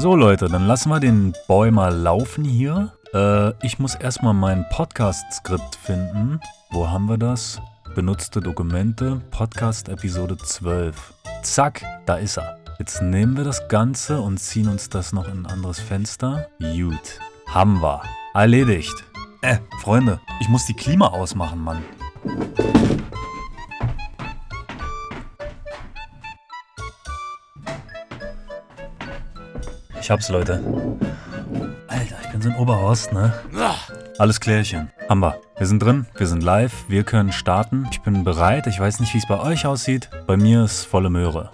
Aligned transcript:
So 0.00 0.16
Leute, 0.16 0.48
dann 0.48 0.66
lassen 0.66 0.88
wir 0.88 0.98
den 0.98 1.34
Boy 1.46 1.70
mal 1.70 1.94
laufen 1.94 2.42
hier. 2.42 2.90
Äh, 3.12 3.50
ich 3.62 3.78
muss 3.78 3.94
erstmal 3.94 4.32
mein 4.32 4.66
Podcast-Skript 4.70 5.76
finden. 5.76 6.40
Wo 6.70 6.88
haben 6.88 7.06
wir 7.06 7.18
das? 7.18 7.60
Benutzte 7.94 8.40
Dokumente, 8.40 9.20
Podcast 9.30 9.90
Episode 9.90 10.38
12. 10.38 10.96
Zack, 11.42 11.82
da 12.06 12.14
ist 12.14 12.38
er. 12.38 12.58
Jetzt 12.78 13.02
nehmen 13.02 13.36
wir 13.36 13.44
das 13.44 13.68
Ganze 13.68 14.22
und 14.22 14.38
ziehen 14.38 14.68
uns 14.68 14.88
das 14.88 15.12
noch 15.12 15.28
in 15.28 15.44
ein 15.44 15.46
anderes 15.46 15.80
Fenster. 15.80 16.46
Gut. 16.58 17.20
Haben 17.48 17.82
wir. 17.82 18.00
Erledigt. 18.32 19.04
Äh, 19.42 19.58
Freunde, 19.82 20.18
ich 20.40 20.48
muss 20.48 20.64
die 20.64 20.72
Klima 20.72 21.08
ausmachen, 21.08 21.62
Mann. 21.62 21.84
Ich 30.10 30.12
hab's, 30.12 30.28
Leute. 30.28 30.54
Alter, 31.86 32.16
ich 32.20 32.30
bin 32.32 32.42
so 32.42 32.48
ein 32.48 32.56
Oberhorst, 32.56 33.12
ne? 33.12 33.32
Alles 34.18 34.40
klärchen. 34.40 34.90
Haben 35.08 35.20
wir. 35.20 35.40
Wir 35.56 35.68
sind 35.68 35.80
drin, 35.80 36.04
wir 36.16 36.26
sind 36.26 36.42
live, 36.42 36.72
wir 36.88 37.04
können 37.04 37.30
starten. 37.30 37.86
Ich 37.92 38.00
bin 38.00 38.24
bereit. 38.24 38.66
Ich 38.66 38.80
weiß 38.80 38.98
nicht, 38.98 39.14
wie 39.14 39.18
es 39.18 39.28
bei 39.28 39.38
euch 39.38 39.66
aussieht. 39.66 40.10
Bei 40.26 40.36
mir 40.36 40.64
ist 40.64 40.82
volle 40.82 41.10
Möhre. 41.10 41.52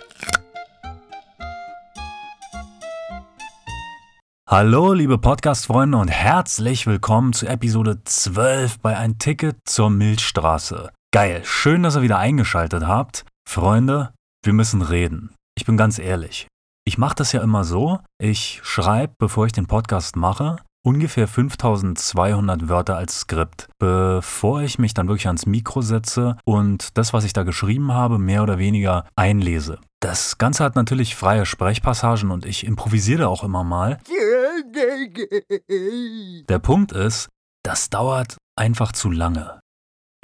Hallo, 4.48 4.95
liebe 4.95 5.19
Podcast-Freunde 5.19 5.98
und 5.98 6.09
herzlich 6.09 6.86
willkommen 6.86 7.34
zu 7.34 7.47
Episode 7.47 8.05
12 8.05 8.78
bei 8.78 8.97
Ein 8.97 9.19
Ticket 9.19 9.56
zur 9.66 9.91
Milchstraße. 9.91 10.92
Geil, 11.12 11.42
schön, 11.45 11.83
dass 11.83 11.97
ihr 11.97 12.00
wieder 12.00 12.16
eingeschaltet 12.16 12.86
habt. 12.86 13.27
Freunde, 13.47 14.14
wir 14.42 14.55
müssen 14.55 14.80
reden. 14.80 15.34
Ich 15.59 15.66
bin 15.66 15.77
ganz 15.77 15.98
ehrlich. 15.98 16.47
Ich 16.89 16.99
mache 16.99 17.17
das 17.17 17.33
ja 17.33 17.43
immer 17.43 17.65
so, 17.65 17.99
ich 18.17 18.61
schreibe, 18.63 19.13
bevor 19.19 19.45
ich 19.47 19.53
den 19.53 19.67
Podcast 19.67 20.15
mache, 20.15 20.59
ungefähr 20.87 21.27
5200 21.27 22.69
Wörter 22.69 22.97
als 22.97 23.23
Skript, 23.23 23.69
bevor 23.81 24.62
ich 24.62 24.78
mich 24.78 24.95
dann 24.95 25.09
wirklich 25.09 25.27
ans 25.27 25.47
Mikro 25.47 25.83
setze 25.83 26.37
und 26.45 26.97
das, 26.97 27.12
was 27.12 27.25
ich 27.25 27.33
da 27.33 27.43
geschrieben 27.43 27.91
habe, 27.93 28.20
mehr 28.20 28.45
oder 28.45 28.59
weniger 28.59 29.05
einlese. 29.17 29.81
Das 29.98 30.39
Ganze 30.39 30.62
hat 30.62 30.77
natürlich 30.77 31.17
freie 31.17 31.45
Sprechpassagen 31.45 32.31
und 32.31 32.47
ich 32.47 32.65
improvisiere 32.65 33.27
auch 33.27 33.43
immer 33.43 33.65
mal. 33.65 33.98
Der 36.48 36.59
Punkt 36.61 36.93
ist, 36.93 37.28
das 37.65 37.91
dauert 37.91 38.37
einfach 38.56 38.93
zu 38.93 39.11
lange. 39.11 39.59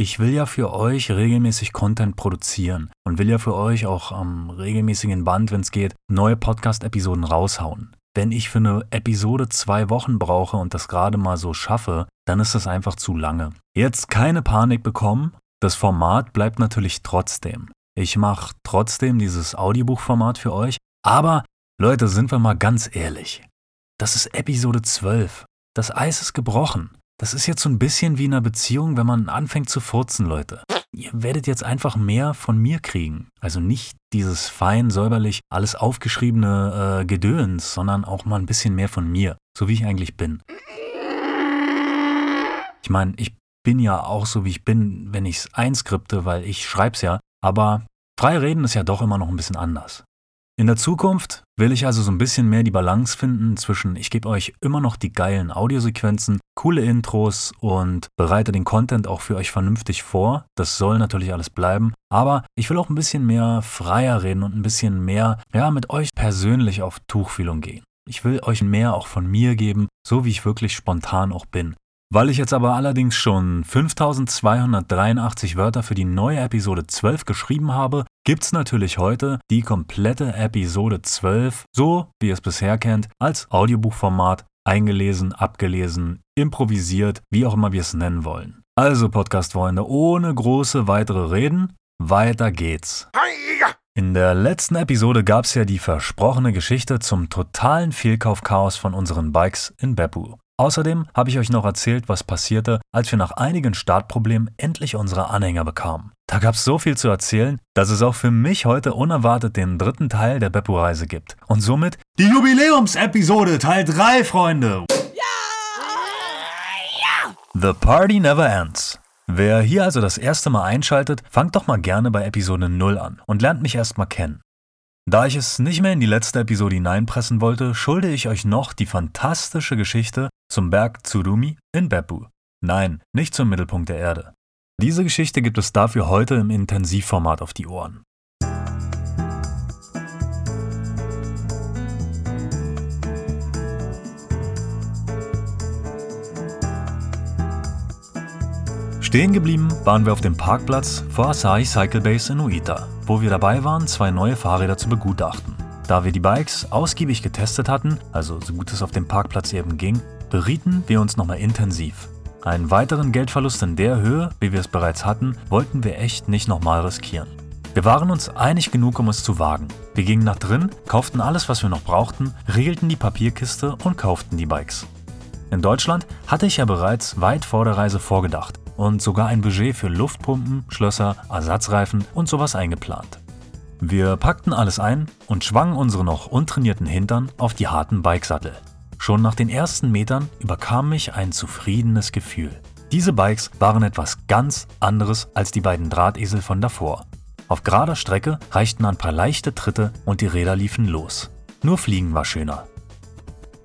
Ich 0.03 0.19
will 0.19 0.31
ja 0.31 0.47
für 0.47 0.73
euch 0.73 1.13
regelmäßig 1.13 1.73
Content 1.73 2.17
produzieren 2.17 2.91
und 3.07 3.19
will 3.19 3.31
ja 3.31 3.39
für 3.39 3.55
euch 3.55 3.87
auch 3.87 4.11
am 4.11 4.51
regelmäßigen 4.51 5.23
Band, 5.23 5.53
wenn 5.53 5.61
es 5.61 5.71
geht, 5.71 5.95
neue 6.11 6.37
Podcast-Episoden 6.37 7.23
raushauen. 7.23 7.95
Wenn 8.13 8.33
ich 8.33 8.51
für 8.51 8.59
eine 8.59 8.85
Episode 8.91 9.49
zwei 9.49 9.91
Wochen 9.91 10.19
brauche 10.19 10.57
und 10.57 10.75
das 10.75 10.89
gerade 10.89 11.19
mal 11.19 11.37
so 11.37 11.55
schaffe, 11.55 12.09
dann 12.27 12.41
ist 12.41 12.57
das 12.57 12.67
einfach 12.67 12.97
zu 12.97 13.17
lange. 13.17 13.51
Jetzt 13.77 14.11
keine 14.11 14.43
Panik 14.43 14.83
bekommen, 14.83 15.37
das 15.61 15.77
Format 15.77 16.33
bleibt 16.33 16.59
natürlich 16.59 17.05
trotzdem. 17.05 17.71
Ich 17.97 18.17
mache 18.17 18.57
trotzdem 18.65 19.21
dieses 19.21 19.55
Audiobuchformat 19.55 20.37
für 20.37 20.53
euch, 20.53 20.79
aber 21.07 21.45
Leute, 21.81 22.09
sind 22.09 22.33
wir 22.33 22.41
mal 22.41 22.57
ganz 22.57 22.91
ehrlich. 22.93 23.47
Das 24.01 24.17
ist 24.17 24.35
Episode 24.35 24.83
12. 24.83 25.45
Das 25.77 25.95
Eis 25.95 26.23
ist 26.23 26.33
gebrochen. 26.33 26.91
Das 27.23 27.35
ist 27.35 27.47
jetzt 27.47 27.63
so 27.63 27.69
ein 27.69 27.79
bisschen 27.79 28.19
wie 28.19 28.25
in 28.25 28.33
einer 28.33 28.41
Beziehung, 28.41 28.97
wenn 28.97 29.07
man 29.07 29.29
anfängt 29.29 29.71
zu 29.71 29.79
furzen, 29.79 30.27
Leute. 30.27 30.65
Ihr 30.91 31.11
werdet 31.13 31.47
jetzt 31.47 31.63
einfach 31.63 31.95
mehr 31.95 32.35
von 32.35 32.59
mir 32.59 32.81
kriegen. 32.81 33.29
Also 33.41 33.61
nicht 33.61 33.97
dieses 34.13 34.49
fein, 34.49 34.91
säuberlich, 34.91 35.39
alles 35.49 35.77
aufgeschriebene 35.77 37.03
äh, 37.03 37.05
Gedöns, 37.05 37.75
sondern 37.75 38.05
auch 38.05 38.25
mal 38.25 38.41
ein 38.41 38.47
bisschen 38.47 38.75
mehr 38.75 38.89
von 38.89 39.09
mir, 39.09 39.37
so 39.57 39.69
wie 39.69 39.75
ich 39.75 39.85
eigentlich 39.85 40.17
bin. 40.17 40.43
Ich 42.83 42.91
meine, 42.91 43.13
ich 43.19 43.37
bin 43.65 43.79
ja 43.79 44.03
auch 44.03 44.27
so, 44.27 44.45
wie 44.45 44.51
ich 44.51 44.65
bin, 44.65 45.13
wenn 45.13 45.25
ich 45.25 45.37
es 45.37 45.55
einskripte, 45.55 46.25
weil 46.25 46.43
ich 46.43 46.69
schreib's 46.69 47.03
ja, 47.03 47.21
aber 47.41 47.87
frei 48.19 48.37
reden 48.37 48.65
ist 48.65 48.75
ja 48.75 48.83
doch 48.83 49.01
immer 49.01 49.19
noch 49.19 49.29
ein 49.29 49.37
bisschen 49.37 49.55
anders. 49.55 50.03
In 50.59 50.67
der 50.67 50.77
Zukunft 50.77 51.45
will 51.57 51.73
ich 51.73 51.87
also 51.87 52.03
so 52.03 52.11
ein 52.11 52.19
bisschen 52.19 52.47
mehr 52.47 52.63
die 52.63 52.71
Balance 52.71 53.17
finden 53.17 53.57
zwischen, 53.57 53.97
ich 53.97 54.11
gebe 54.11 54.29
euch 54.29 54.53
immer 54.61 54.83
noch 54.83 54.97
die 54.97 55.11
geilen 55.11 55.51
Audiosequenzen, 55.51 56.41
coole 56.55 56.83
Intros 56.83 57.53
und 57.61 58.09
bereite 58.19 58.53
den 58.53 58.65
Content 58.65 59.09
auch 59.09 59.23
für 59.23 59.37
euch 59.37 59.51
vernünftig 59.51 60.03
vor. 60.03 60.45
Das 60.55 60.77
soll 60.77 60.99
natürlich 60.99 61.33
alles 61.33 61.49
bleiben. 61.49 61.95
Aber 62.13 62.45
ich 62.55 62.69
will 62.69 62.77
auch 62.77 62.91
ein 62.91 62.95
bisschen 62.95 63.25
mehr 63.25 63.63
freier 63.63 64.23
reden 64.23 64.43
und 64.43 64.55
ein 64.55 64.63
bisschen 64.63 65.03
mehr, 65.03 65.41
ja, 65.55 65.71
mit 65.71 65.89
euch 65.89 66.11
persönlich 66.15 66.83
auf 66.83 66.99
Tuchfühlung 67.09 67.63
gehen. 67.63 67.83
Ich 68.07 68.23
will 68.23 68.41
euch 68.43 68.63
mehr 68.63 68.95
auch 68.95 69.07
von 69.07 69.27
mir 69.27 69.57
geben, 69.57 69.89
so 70.07 70.27
wie 70.27 70.31
ich 70.31 70.45
wirklich 70.45 70.75
spontan 70.75 71.33
auch 71.33 71.47
bin. 71.47 71.75
Weil 72.13 72.29
ich 72.29 72.37
jetzt 72.37 72.53
aber 72.53 72.75
allerdings 72.75 73.17
schon 73.17 73.65
5283 73.65 75.57
Wörter 75.57 75.83
für 75.83 75.95
die 75.95 76.05
neue 76.05 76.41
Episode 76.41 76.87
12 76.87 77.25
geschrieben 77.25 77.73
habe, 77.73 78.05
gibt's 78.25 78.53
natürlich 78.53 78.99
heute 78.99 79.39
die 79.51 79.63
komplette 79.63 80.35
Episode 80.35 81.03
12, 81.03 81.65
so 81.75 82.11
wie 82.21 82.29
ihr 82.29 82.35
es 82.35 82.41
bisher 82.41 82.79
kennt, 82.79 83.09
als 83.19 83.51
Audiobuchformat, 83.51 84.45
eingelesen, 84.65 85.33
abgelesen, 85.33 86.21
improvisiert, 86.37 87.23
wie 87.31 87.47
auch 87.47 87.55
immer 87.55 87.73
wir 87.73 87.81
es 87.81 87.95
nennen 87.95 88.25
wollen. 88.25 88.63
Also 88.77 89.09
Podcast-Freunde, 89.09 89.87
ohne 89.87 90.35
große 90.35 90.87
weitere 90.87 91.31
Reden, 91.31 91.77
weiter 91.99 92.51
geht's. 92.53 93.09
In 93.95 94.15
der 94.15 94.35
letzten 94.35 94.77
Episode 94.77 95.23
gab's 95.23 95.55
ja 95.55 95.67
die 95.67 95.79
versprochene 95.79 96.55
Geschichte 96.55 96.99
zum 96.99 97.29
totalen 97.29 97.93
Fehlkaufchaos 97.93 98.77
von 98.77 98.95
unseren 98.95 99.33
Bikes 99.33 99.75
in 99.79 99.95
Beppu. 99.97 100.37
Außerdem 100.59 101.07
habe 101.15 101.29
ich 101.29 101.39
euch 101.39 101.51
noch 101.51 101.65
erzählt, 101.65 102.09
was 102.09 102.25
passierte, 102.25 102.81
als 102.95 103.11
wir 103.11 103.19
nach 103.19 103.33
einigen 103.33 103.75
Startproblemen 103.75 104.51
endlich 104.57 104.97
unsere 104.97 105.29
Anhänger 105.29 105.65
bekamen. 105.65 106.13
Da 106.33 106.39
gab 106.39 106.55
es 106.55 106.65
so 106.65 106.79
viel 106.79 106.97
zu 106.97 107.11
erzählen, 107.11 107.61
dass 107.75 107.91
es 107.91 108.01
auch 108.01 108.15
für 108.15 108.31
mich 108.31 108.65
heute 108.65 108.95
unerwartet 108.95 109.55
den 109.55 109.77
dritten 109.77 110.09
Teil 110.09 110.39
der 110.39 110.49
Beppo-Reise 110.49 111.07
gibt. 111.07 111.37
Und 111.47 111.61
somit 111.61 111.99
die 112.19 112.25
Jubiläumsepisode 112.25 113.59
Teil 113.59 113.85
3, 113.85 114.25
Freunde! 114.25 114.87
Ja! 115.15 115.35
Ja! 117.03 117.35
The 117.53 117.75
Party 117.79 118.19
Never 118.19 118.49
Ends. 118.49 118.99
Wer 119.27 119.61
hier 119.61 119.85
also 119.85 120.01
das 120.01 120.17
erste 120.17 120.49
Mal 120.49 120.65
einschaltet, 120.65 121.23
fangt 121.29 121.55
doch 121.55 121.67
mal 121.67 121.77
gerne 121.77 122.11
bei 122.11 122.25
Episode 122.25 122.71
0 122.71 122.97
an 122.97 123.21
und 123.27 123.43
lernt 123.43 123.61
mich 123.61 123.75
erstmal 123.75 124.07
kennen. 124.07 124.41
Da 125.05 125.27
ich 125.27 125.37
es 125.37 125.59
nicht 125.59 125.83
mehr 125.83 125.93
in 125.93 126.01
die 126.01 126.07
letzte 126.07 126.41
Episode 126.41 126.77
hineinpressen 126.77 127.43
wollte, 127.43 127.75
schulde 127.75 128.09
ich 128.09 128.29
euch 128.29 128.47
noch 128.47 128.73
die 128.73 128.87
fantastische 128.87 129.77
Geschichte 129.77 130.31
zum 130.51 130.71
Berg 130.71 131.05
Tsurumi 131.05 131.59
in 131.77 131.91
Beppu. 131.91 132.25
Nein, 132.65 133.03
nicht 133.13 133.35
zum 133.35 133.51
Mittelpunkt 133.51 133.91
der 133.91 133.99
Erde. 133.99 134.33
Diese 134.83 135.05
Geschichte 135.05 135.43
gibt 135.43 135.59
es 135.59 135.73
dafür 135.73 136.09
heute 136.09 136.35
im 136.35 136.51
Intensivformat 136.51 137.41
auf 137.41 137.53
die 137.53 137.69
Ohren. 137.69 138.03
Stehen 149.01 149.33
geblieben 149.33 149.69
waren 149.85 150.05
wir 150.05 150.13
auf 150.13 150.21
dem 150.21 150.37
Parkplatz 150.37 151.05
vor 151.11 151.29
Asahi 151.29 151.65
Cycle 151.65 152.01
Base 152.01 152.33
in 152.33 152.41
Uita, 152.41 152.89
wo 153.07 153.21
wir 153.21 153.31
dabei 153.31 153.63
waren, 153.63 153.87
zwei 153.87 154.11
neue 154.11 154.35
Fahrräder 154.35 154.77
zu 154.77 154.89
begutachten. 154.89 155.55
Da 155.87 156.03
wir 156.05 156.11
die 156.11 156.19
Bikes 156.19 156.73
ausgiebig 156.73 157.23
getestet 157.23 157.69
hatten, 157.69 157.99
also 158.11 158.41
so 158.41 158.53
gut 158.53 158.73
es 158.73 158.83
auf 158.83 158.91
dem 158.91 159.07
Parkplatz 159.07 159.53
eben 159.53 159.77
ging, 159.77 160.01
berieten 160.29 160.83
wir 160.89 161.01
uns 161.01 161.17
nochmal 161.17 161.39
intensiv. 161.39 162.09
Einen 162.45 162.73
weiteren 162.73 163.13
Geldverlust 163.13 163.63
in 163.63 163.77
der 163.77 164.01
Höhe, 164.01 164.31
wie 164.41 164.53
wir 164.53 164.59
es 164.59 164.67
bereits 164.67 165.05
hatten, 165.05 165.37
wollten 165.49 165.85
wir 165.85 165.99
echt 165.99 166.29
nicht 166.29 166.49
nochmal 166.49 166.81
riskieren. 166.81 167.29
Wir 167.75 167.85
waren 167.85 168.11
uns 168.11 168.29
einig 168.29 168.73
genug, 168.73 168.99
um 168.99 169.09
es 169.09 169.23
zu 169.23 169.39
wagen. 169.39 169.69
Wir 169.95 170.03
gingen 170.03 170.25
nach 170.25 170.39
drin, 170.39 170.69
kauften 170.89 171.21
alles, 171.21 171.49
was 171.49 171.63
wir 171.63 171.71
noch 171.71 171.83
brauchten, 171.83 172.35
regelten 172.53 172.89
die 172.89 172.97
Papierkiste 172.97 173.77
und 173.85 173.97
kauften 173.97 174.37
die 174.37 174.47
Bikes. 174.47 174.87
In 175.53 175.63
Deutschland 175.63 176.07
hatte 176.27 176.47
ich 176.47 176.57
ja 176.57 176.65
bereits 176.65 177.21
weit 177.21 177.45
vor 177.45 177.65
der 177.65 177.77
Reise 177.77 178.01
vorgedacht 178.01 178.59
und 178.77 179.01
sogar 179.01 179.29
ein 179.29 179.41
Budget 179.41 179.77
für 179.77 179.89
Luftpumpen, 179.89 180.65
Schlösser, 180.69 181.17
Ersatzreifen 181.31 182.05
und 182.13 182.29
sowas 182.29 182.57
eingeplant. 182.57 183.21
Wir 183.81 184.17
packten 184.17 184.53
alles 184.53 184.81
ein 184.81 185.07
und 185.29 185.45
schwangen 185.45 185.77
unsere 185.77 186.05
noch 186.05 186.27
untrainierten 186.27 186.87
Hintern 186.87 187.31
auf 187.39 187.55
die 187.55 187.69
harten 187.69 188.03
Bikesattel. 188.03 188.53
Schon 189.03 189.21
nach 189.21 189.35
den 189.35 189.49
ersten 189.49 189.91
Metern 189.91 190.29
überkam 190.39 190.89
mich 190.89 191.15
ein 191.15 191.33
zufriedenes 191.33 192.13
Gefühl. 192.13 192.61
Diese 192.93 193.13
Bikes 193.13 193.51
waren 193.59 193.83
etwas 193.83 194.29
ganz 194.29 194.69
anderes 194.79 195.27
als 195.35 195.51
die 195.51 195.61
beiden 195.61 195.91
Drahtesel 195.91 196.41
von 196.41 196.61
davor. 196.61 197.07
Auf 197.49 197.65
gerader 197.65 197.97
Strecke 197.97 198.39
reichten 198.53 198.85
ein 198.85 198.99
paar 198.99 199.11
leichte 199.11 199.57
Tritte 199.57 199.93
und 200.05 200.21
die 200.21 200.29
Räder 200.29 200.55
liefen 200.55 200.87
los. 200.87 201.33
Nur 201.65 201.79
Fliegen 201.79 202.15
war 202.15 202.25
schöner. 202.25 202.69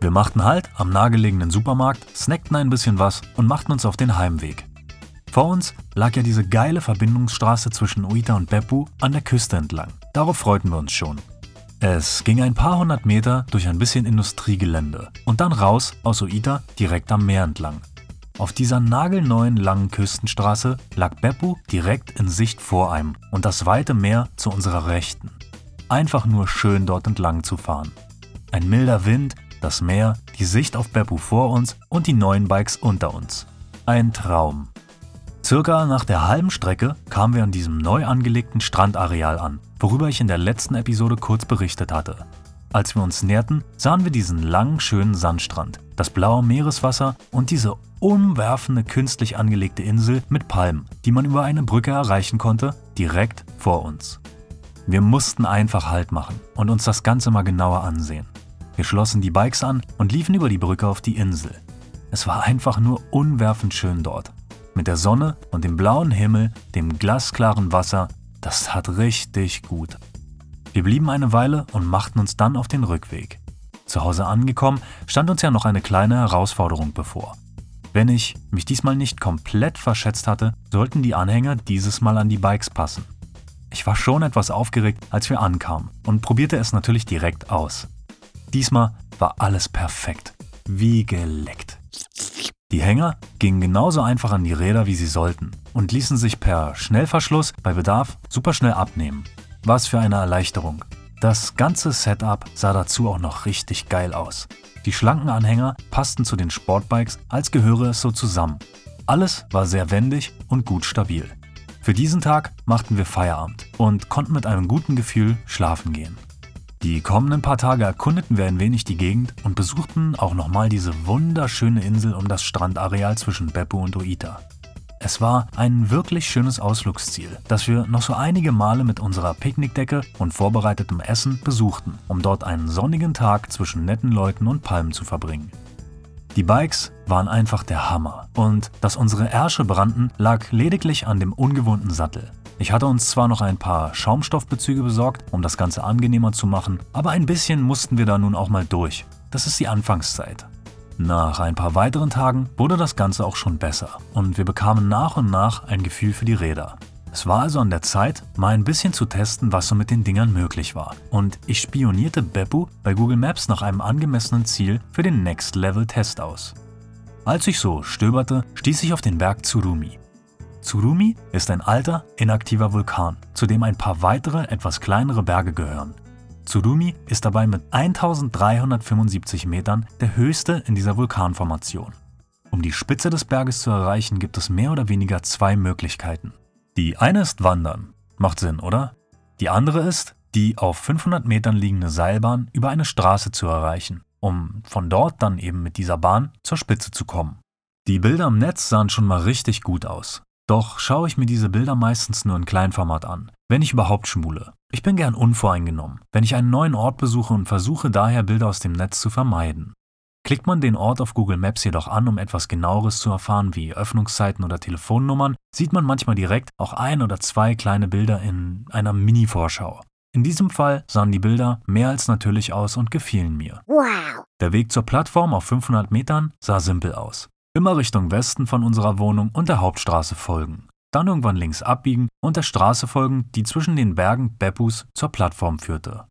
Wir 0.01 0.09
machten 0.09 0.43
Halt 0.43 0.71
am 0.75 0.89
nahegelegenen 0.89 1.51
Supermarkt, 1.51 2.17
snackten 2.17 2.55
ein 2.55 2.71
bisschen 2.71 2.97
was 2.97 3.21
und 3.35 3.45
machten 3.45 3.71
uns 3.71 3.85
auf 3.85 3.95
den 3.95 4.17
Heimweg. 4.17 4.65
Vor 5.31 5.49
uns 5.49 5.75
lag 5.93 6.15
ja 6.15 6.23
diese 6.23 6.47
geile 6.47 6.81
Verbindungsstraße 6.81 7.69
zwischen 7.69 8.05
Uita 8.05 8.33
und 8.33 8.49
Beppu 8.49 8.85
an 9.01 9.11
der 9.11 9.21
Küste 9.21 9.57
entlang. 9.57 9.93
Darauf 10.13 10.37
freuten 10.37 10.71
wir 10.71 10.79
uns 10.79 10.93
schon. 10.93 11.21
Es 11.79 12.23
ging 12.23 12.41
ein 12.41 12.55
paar 12.55 12.79
hundert 12.79 13.05
Meter 13.05 13.45
durch 13.51 13.67
ein 13.67 13.77
bisschen 13.77 14.05
Industriegelände 14.05 15.11
und 15.25 15.41
dann 15.41 15.51
raus 15.51 15.93
aus 16.01 16.23
Oita 16.23 16.63
direkt 16.79 17.11
am 17.11 17.27
Meer 17.27 17.43
entlang. 17.43 17.81
Auf 18.39 18.51
dieser 18.51 18.79
nagelneuen 18.79 19.57
langen 19.57 19.91
Küstenstraße 19.91 20.77
lag 20.95 21.21
Beppu 21.21 21.55
direkt 21.71 22.19
in 22.19 22.29
Sicht 22.29 22.61
vor 22.61 22.91
einem 22.91 23.15
und 23.31 23.45
das 23.45 23.67
weite 23.67 23.93
Meer 23.93 24.27
zu 24.37 24.49
unserer 24.49 24.87
Rechten. 24.87 25.29
Einfach 25.87 26.25
nur 26.25 26.47
schön 26.47 26.87
dort 26.87 27.05
entlang 27.05 27.43
zu 27.43 27.57
fahren. 27.57 27.91
Ein 28.51 28.67
milder 28.67 29.05
Wind, 29.05 29.35
das 29.61 29.81
Meer, 29.81 30.17
die 30.39 30.45
Sicht 30.45 30.75
auf 30.75 30.89
Beppu 30.89 31.17
vor 31.17 31.51
uns 31.51 31.75
und 31.89 32.07
die 32.07 32.13
neuen 32.13 32.47
Bikes 32.47 32.75
unter 32.75 33.13
uns. 33.13 33.45
Ein 33.85 34.13
Traum. 34.13 34.69
Circa 35.47 35.85
nach 35.85 36.03
der 36.03 36.27
halben 36.27 36.51
Strecke 36.51 36.97
kamen 37.09 37.33
wir 37.33 37.41
an 37.41 37.53
diesem 37.53 37.77
neu 37.77 38.05
angelegten 38.05 38.59
Strandareal 38.59 39.39
an, 39.39 39.61
worüber 39.79 40.09
ich 40.09 40.19
in 40.19 40.27
der 40.27 40.37
letzten 40.37 40.75
Episode 40.75 41.15
kurz 41.15 41.45
berichtet 41.45 41.93
hatte. 41.93 42.25
Als 42.73 42.95
wir 42.95 43.01
uns 43.01 43.23
näherten, 43.23 43.63
sahen 43.77 44.03
wir 44.03 44.11
diesen 44.11 44.43
langen, 44.43 44.81
schönen 44.81 45.15
Sandstrand, 45.15 45.79
das 45.95 46.09
blaue 46.09 46.43
Meereswasser 46.43 47.15
und 47.31 47.49
diese 47.49 47.75
umwerfende 48.01 48.83
künstlich 48.83 49.37
angelegte 49.37 49.83
Insel 49.83 50.21
mit 50.27 50.49
Palmen, 50.49 50.83
die 51.05 51.13
man 51.13 51.23
über 51.23 51.43
eine 51.43 51.63
Brücke 51.63 51.91
erreichen 51.91 52.37
konnte, 52.37 52.75
direkt 52.97 53.45
vor 53.57 53.85
uns. 53.85 54.19
Wir 54.85 54.99
mussten 54.99 55.45
einfach 55.45 55.89
Halt 55.89 56.11
machen 56.11 56.41
und 56.55 56.69
uns 56.69 56.83
das 56.83 57.03
Ganze 57.03 57.31
mal 57.31 57.43
genauer 57.43 57.85
ansehen. 57.85 58.25
Wir 58.75 58.83
schlossen 58.83 59.21
die 59.21 59.31
Bikes 59.31 59.63
an 59.63 59.81
und 59.97 60.11
liefen 60.11 60.35
über 60.35 60.49
die 60.49 60.57
Brücke 60.57 60.87
auf 60.87 60.99
die 60.99 61.15
Insel. 61.15 61.55
Es 62.11 62.27
war 62.27 62.43
einfach 62.43 62.81
nur 62.81 62.99
unwerfend 63.11 63.73
schön 63.73 64.03
dort. 64.03 64.33
Mit 64.77 64.85
der 64.85 64.95
Sonne 64.95 65.37
und 65.49 65.63
dem 65.63 65.75
blauen 65.75 66.11
Himmel, 66.11 66.53
dem 66.75 66.99
glasklaren 66.99 67.71
Wasser, 67.71 68.09
das 68.41 68.65
tat 68.65 68.89
richtig 68.89 69.63
gut. 69.63 69.97
Wir 70.71 70.83
blieben 70.83 71.09
eine 71.09 71.33
Weile 71.33 71.65
und 71.71 71.87
machten 71.87 72.19
uns 72.19 72.37
dann 72.37 72.55
auf 72.55 72.67
den 72.67 72.83
Rückweg. 72.83 73.39
Zu 73.87 74.03
Hause 74.03 74.27
angekommen, 74.27 74.79
stand 75.07 75.31
uns 75.31 75.41
ja 75.41 75.49
noch 75.49 75.65
eine 75.65 75.81
kleine 75.81 76.17
Herausforderung 76.17 76.93
bevor. 76.93 77.35
Wenn 77.91 78.07
ich 78.07 78.35
mich 78.51 78.65
diesmal 78.65 78.95
nicht 78.95 79.19
komplett 79.19 79.79
verschätzt 79.79 80.27
hatte, 80.27 80.53
sollten 80.71 81.01
die 81.01 81.15
Anhänger 81.15 81.55
dieses 81.55 81.99
Mal 81.99 82.19
an 82.19 82.29
die 82.29 82.37
Bikes 82.37 82.69
passen. 82.69 83.03
Ich 83.73 83.87
war 83.87 83.95
schon 83.95 84.21
etwas 84.21 84.51
aufgeregt, 84.51 85.07
als 85.09 85.27
wir 85.31 85.41
ankamen 85.41 85.89
und 86.05 86.21
probierte 86.21 86.57
es 86.57 86.71
natürlich 86.71 87.07
direkt 87.07 87.49
aus. 87.49 87.87
Diesmal 88.53 88.93
war 89.17 89.33
alles 89.39 89.69
perfekt, 89.69 90.35
wie 90.67 91.03
geleckt. 91.03 91.79
Die 92.73 92.81
Hänger 92.81 93.15
gingen 93.39 93.61
genauso 93.61 94.01
einfach 94.01 94.33
an 94.33 94.43
die 94.43 94.51
Räder, 94.51 94.87
wie 94.87 94.95
sie 94.95 95.07
sollten 95.07 95.51
und 95.71 95.93
ließen 95.93 96.17
sich 96.17 96.41
per 96.41 96.75
Schnellverschluss 96.75 97.53
bei 97.63 97.71
Bedarf 97.71 98.17
super 98.27 98.53
schnell 98.53 98.73
abnehmen. 98.73 99.23
Was 99.63 99.87
für 99.87 99.99
eine 99.99 100.17
Erleichterung. 100.17 100.83
Das 101.21 101.55
ganze 101.55 101.93
Setup 101.93 102.43
sah 102.55 102.73
dazu 102.73 103.09
auch 103.09 103.19
noch 103.19 103.45
richtig 103.45 103.87
geil 103.87 104.13
aus. 104.13 104.49
Die 104.85 104.91
schlanken 104.91 105.29
Anhänger 105.29 105.77
passten 105.91 106.25
zu 106.25 106.35
den 106.35 106.49
Sportbikes, 106.49 107.19
als 107.29 107.51
gehöre 107.51 107.91
es 107.91 108.01
so 108.01 108.11
zusammen. 108.11 108.59
Alles 109.05 109.45
war 109.51 109.65
sehr 109.65 109.89
wendig 109.89 110.33
und 110.49 110.65
gut 110.65 110.83
stabil. 110.83 111.25
Für 111.81 111.93
diesen 111.93 112.19
Tag 112.19 112.51
machten 112.65 112.97
wir 112.97 113.05
Feierabend 113.05 113.65
und 113.77 114.09
konnten 114.09 114.33
mit 114.33 114.45
einem 114.45 114.67
guten 114.67 114.97
Gefühl 114.97 115.37
schlafen 115.45 115.93
gehen. 115.93 116.17
Die 116.83 117.01
kommenden 117.01 117.41
paar 117.41 117.57
Tage 117.57 117.83
erkundeten 117.83 118.37
wir 118.37 118.45
ein 118.45 118.59
wenig 118.59 118.83
die 118.83 118.97
Gegend 118.97 119.33
und 119.43 119.55
besuchten 119.55 120.15
auch 120.15 120.35
nochmal 120.35 120.69
diese 120.69 121.07
wunderschöne 121.07 121.83
Insel 121.83 122.13
um 122.13 122.27
das 122.27 122.43
Strandareal 122.43 123.17
zwischen 123.17 123.47
Beppu 123.47 123.79
und 123.79 123.97
Oita. 123.97 124.39
Es 124.99 125.19
war 125.21 125.47
ein 125.55 125.89
wirklich 125.89 126.27
schönes 126.27 126.59
Ausflugsziel, 126.59 127.37
das 127.47 127.67
wir 127.67 127.85
noch 127.87 128.01
so 128.01 128.13
einige 128.13 128.51
Male 128.51 128.83
mit 128.83 128.99
unserer 128.99 129.33
Picknickdecke 129.33 130.01
und 130.19 130.33
vorbereitetem 130.33 130.99
Essen 130.99 131.39
besuchten, 131.43 131.97
um 132.07 132.21
dort 132.21 132.43
einen 132.43 132.67
sonnigen 132.67 133.13
Tag 133.13 133.51
zwischen 133.51 133.85
netten 133.85 134.11
Leuten 134.11 134.47
und 134.47 134.63
Palmen 134.63 134.91
zu 134.91 135.03
verbringen. 135.03 135.51
Die 136.35 136.43
Bikes 136.43 136.91
waren 137.07 137.27
einfach 137.27 137.63
der 137.63 137.89
Hammer 137.89 138.27
und 138.35 138.71
dass 138.81 138.95
unsere 138.95 139.31
Ärsche 139.31 139.65
brannten, 139.65 140.11
lag 140.17 140.51
lediglich 140.51 141.07
an 141.07 141.19
dem 141.19 141.33
ungewohnten 141.33 141.89
Sattel. 141.89 142.31
Ich 142.59 142.71
hatte 142.71 142.87
uns 142.87 143.09
zwar 143.09 143.27
noch 143.27 143.41
ein 143.41 143.57
paar 143.57 143.93
Schaumstoffbezüge 143.93 144.81
besorgt, 144.81 145.23
um 145.31 145.41
das 145.41 145.57
Ganze 145.57 145.83
angenehmer 145.83 146.31
zu 146.31 146.47
machen, 146.47 146.79
aber 146.91 147.11
ein 147.11 147.27
bisschen 147.27 147.61
mussten 147.61 147.97
wir 147.97 148.05
da 148.05 148.17
nun 148.17 148.33
auch 148.33 148.49
mal 148.49 148.65
durch. 148.65 149.05
Das 149.29 149.45
ist 149.45 149.59
die 149.59 149.67
Anfangszeit. 149.67 150.47
Nach 150.97 151.39
ein 151.39 151.53
paar 151.53 151.75
weiteren 151.75 152.09
Tagen 152.09 152.49
wurde 152.57 152.75
das 152.75 152.95
Ganze 152.95 153.23
auch 153.23 153.35
schon 153.35 153.59
besser 153.59 153.99
und 154.13 154.39
wir 154.39 154.45
bekamen 154.45 154.89
nach 154.89 155.17
und 155.17 155.29
nach 155.29 155.65
ein 155.65 155.83
Gefühl 155.83 156.13
für 156.13 156.25
die 156.25 156.33
Räder. 156.33 156.77
Es 157.11 157.27
war 157.27 157.41
also 157.41 157.59
an 157.59 157.69
der 157.69 157.83
Zeit, 157.83 158.23
mal 158.35 158.55
ein 158.55 158.63
bisschen 158.63 158.93
zu 158.93 159.05
testen, 159.05 159.51
was 159.51 159.67
so 159.67 159.75
mit 159.75 159.91
den 159.91 160.03
Dingern 160.03 160.33
möglich 160.33 160.73
war. 160.73 160.95
Und 161.11 161.39
ich 161.45 161.61
spionierte 161.61 162.23
Beppu 162.23 162.67
bei 162.83 162.95
Google 162.95 163.17
Maps 163.17 163.47
nach 163.47 163.61
einem 163.61 163.81
angemessenen 163.81 164.45
Ziel 164.45 164.81
für 164.91 165.03
den 165.03 165.23
Next 165.23 165.55
Level 165.55 165.85
Test 165.85 166.19
aus. 166.19 166.55
Als 167.25 167.45
ich 167.47 167.59
so 167.59 167.83
stöberte, 167.83 168.43
stieß 168.55 168.83
ich 168.83 168.93
auf 168.93 169.01
den 169.01 169.17
Berg 169.17 169.43
Tsurumi. 169.43 169.99
Tsurumi 170.67 171.15
ist 171.31 171.49
ein 171.49 171.61
alter, 171.61 172.03
inaktiver 172.17 172.73
Vulkan, 172.73 173.15
zu 173.33 173.45
dem 173.45 173.63
ein 173.63 173.77
paar 173.77 174.01
weitere, 174.01 174.49
etwas 174.49 174.81
kleinere 174.81 175.23
Berge 175.23 175.53
gehören. 175.53 175.93
Tsurumi 176.45 176.93
ist 177.05 177.23
dabei 177.23 177.47
mit 177.47 177.63
1375 177.71 179.45
Metern 179.45 179.85
der 180.01 180.17
höchste 180.17 180.61
in 180.67 180.75
dieser 180.75 180.97
Vulkanformation. 180.97 181.93
Um 182.51 182.61
die 182.61 182.73
Spitze 182.73 183.09
des 183.09 183.23
Berges 183.23 183.61
zu 183.61 183.69
erreichen, 183.69 184.19
gibt 184.19 184.37
es 184.37 184.49
mehr 184.49 184.73
oder 184.73 184.89
weniger 184.89 185.23
zwei 185.23 185.55
Möglichkeiten. 185.55 186.33
Die 186.75 186.97
eine 186.97 187.21
ist 187.21 187.41
Wandern. 187.41 187.93
Macht 188.17 188.41
Sinn, 188.41 188.59
oder? 188.59 188.93
Die 189.39 189.47
andere 189.47 189.87
ist, 189.87 190.17
die 190.35 190.57
auf 190.57 190.77
500 190.79 191.25
Metern 191.25 191.55
liegende 191.55 191.89
Seilbahn 191.89 192.49
über 192.51 192.67
eine 192.67 192.83
Straße 192.83 193.31
zu 193.31 193.47
erreichen, 193.47 194.03
um 194.19 194.63
von 194.65 194.89
dort 194.89 195.23
dann 195.23 195.37
eben 195.37 195.63
mit 195.63 195.77
dieser 195.77 195.97
Bahn 195.97 196.33
zur 196.43 196.57
Spitze 196.57 196.91
zu 196.91 197.05
kommen. 197.05 197.39
Die 197.87 197.99
Bilder 197.99 198.27
im 198.27 198.37
Netz 198.37 198.67
sahen 198.67 198.89
schon 198.89 199.05
mal 199.05 199.21
richtig 199.21 199.61
gut 199.61 199.85
aus. 199.85 200.23
Doch 200.47 200.79
schaue 200.79 201.09
ich 201.09 201.17
mir 201.17 201.25
diese 201.25 201.49
Bilder 201.49 201.75
meistens 201.75 202.23
nur 202.23 202.37
in 202.37 202.45
Kleinformat 202.45 203.03
an, 203.03 203.31
wenn 203.49 203.61
ich 203.61 203.73
überhaupt 203.73 204.07
schmule. 204.07 204.53
Ich 204.71 204.81
bin 204.81 204.95
gern 204.95 205.13
unvoreingenommen, 205.13 205.99
wenn 206.13 206.23
ich 206.23 206.35
einen 206.35 206.49
neuen 206.49 206.73
Ort 206.73 206.97
besuche 206.97 207.33
und 207.33 207.47
versuche 207.47 207.91
daher 207.91 208.23
Bilder 208.23 208.47
aus 208.47 208.59
dem 208.59 208.71
Netz 208.71 209.01
zu 209.01 209.09
vermeiden. 209.09 209.73
Klickt 210.25 210.47
man 210.47 210.61
den 210.61 210.77
Ort 210.77 211.01
auf 211.01 211.13
Google 211.13 211.37
Maps 211.37 211.65
jedoch 211.65 211.89
an, 211.89 212.07
um 212.07 212.17
etwas 212.17 212.47
genaueres 212.47 212.99
zu 212.99 213.09
erfahren 213.09 213.55
wie 213.55 213.73
Öffnungszeiten 213.73 214.43
oder 214.43 214.59
Telefonnummern, 214.59 215.35
sieht 215.53 215.73
man 215.73 215.83
manchmal 215.83 216.15
direkt 216.15 216.49
auch 216.57 216.73
ein 216.73 217.01
oder 217.01 217.19
zwei 217.19 217.55
kleine 217.55 217.89
Bilder 217.89 218.21
in 218.21 218.65
einer 218.71 218.93
Mini-Vorschau. 218.93 219.81
In 220.15 220.23
diesem 220.23 220.49
Fall 220.49 220.85
sahen 220.89 221.11
die 221.11 221.19
Bilder 221.19 221.61
mehr 221.65 221.89
als 221.89 222.07
natürlich 222.07 222.53
aus 222.53 222.77
und 222.77 222.89
gefielen 222.89 223.35
mir. 223.35 223.61
Wow. 223.67 224.23
Der 224.39 224.53
Weg 224.53 224.71
zur 224.71 224.83
Plattform 224.83 225.33
auf 225.33 225.43
500 225.43 225.91
Metern 225.91 226.33
sah 226.39 226.59
simpel 226.61 226.93
aus 226.93 227.29
immer 227.57 227.75
Richtung 227.75 228.11
Westen 228.11 228.45
von 228.45 228.63
unserer 228.63 228.99
Wohnung 228.99 229.31
und 229.33 229.49
der 229.49 229.59
Hauptstraße 229.59 230.13
folgen. 230.13 230.69
Dann 230.93 231.07
irgendwann 231.07 231.35
links 231.35 231.63
abbiegen 231.63 232.07
und 232.23 232.37
der 232.37 232.43
Straße 232.43 232.85
folgen, 232.85 233.31
die 233.33 233.41
zwischen 233.41 233.75
den 233.75 233.95
Bergen 233.95 234.37
Beppus 234.37 234.85
zur 234.93 235.09
Plattform 235.09 235.57
führte. 235.57 236.05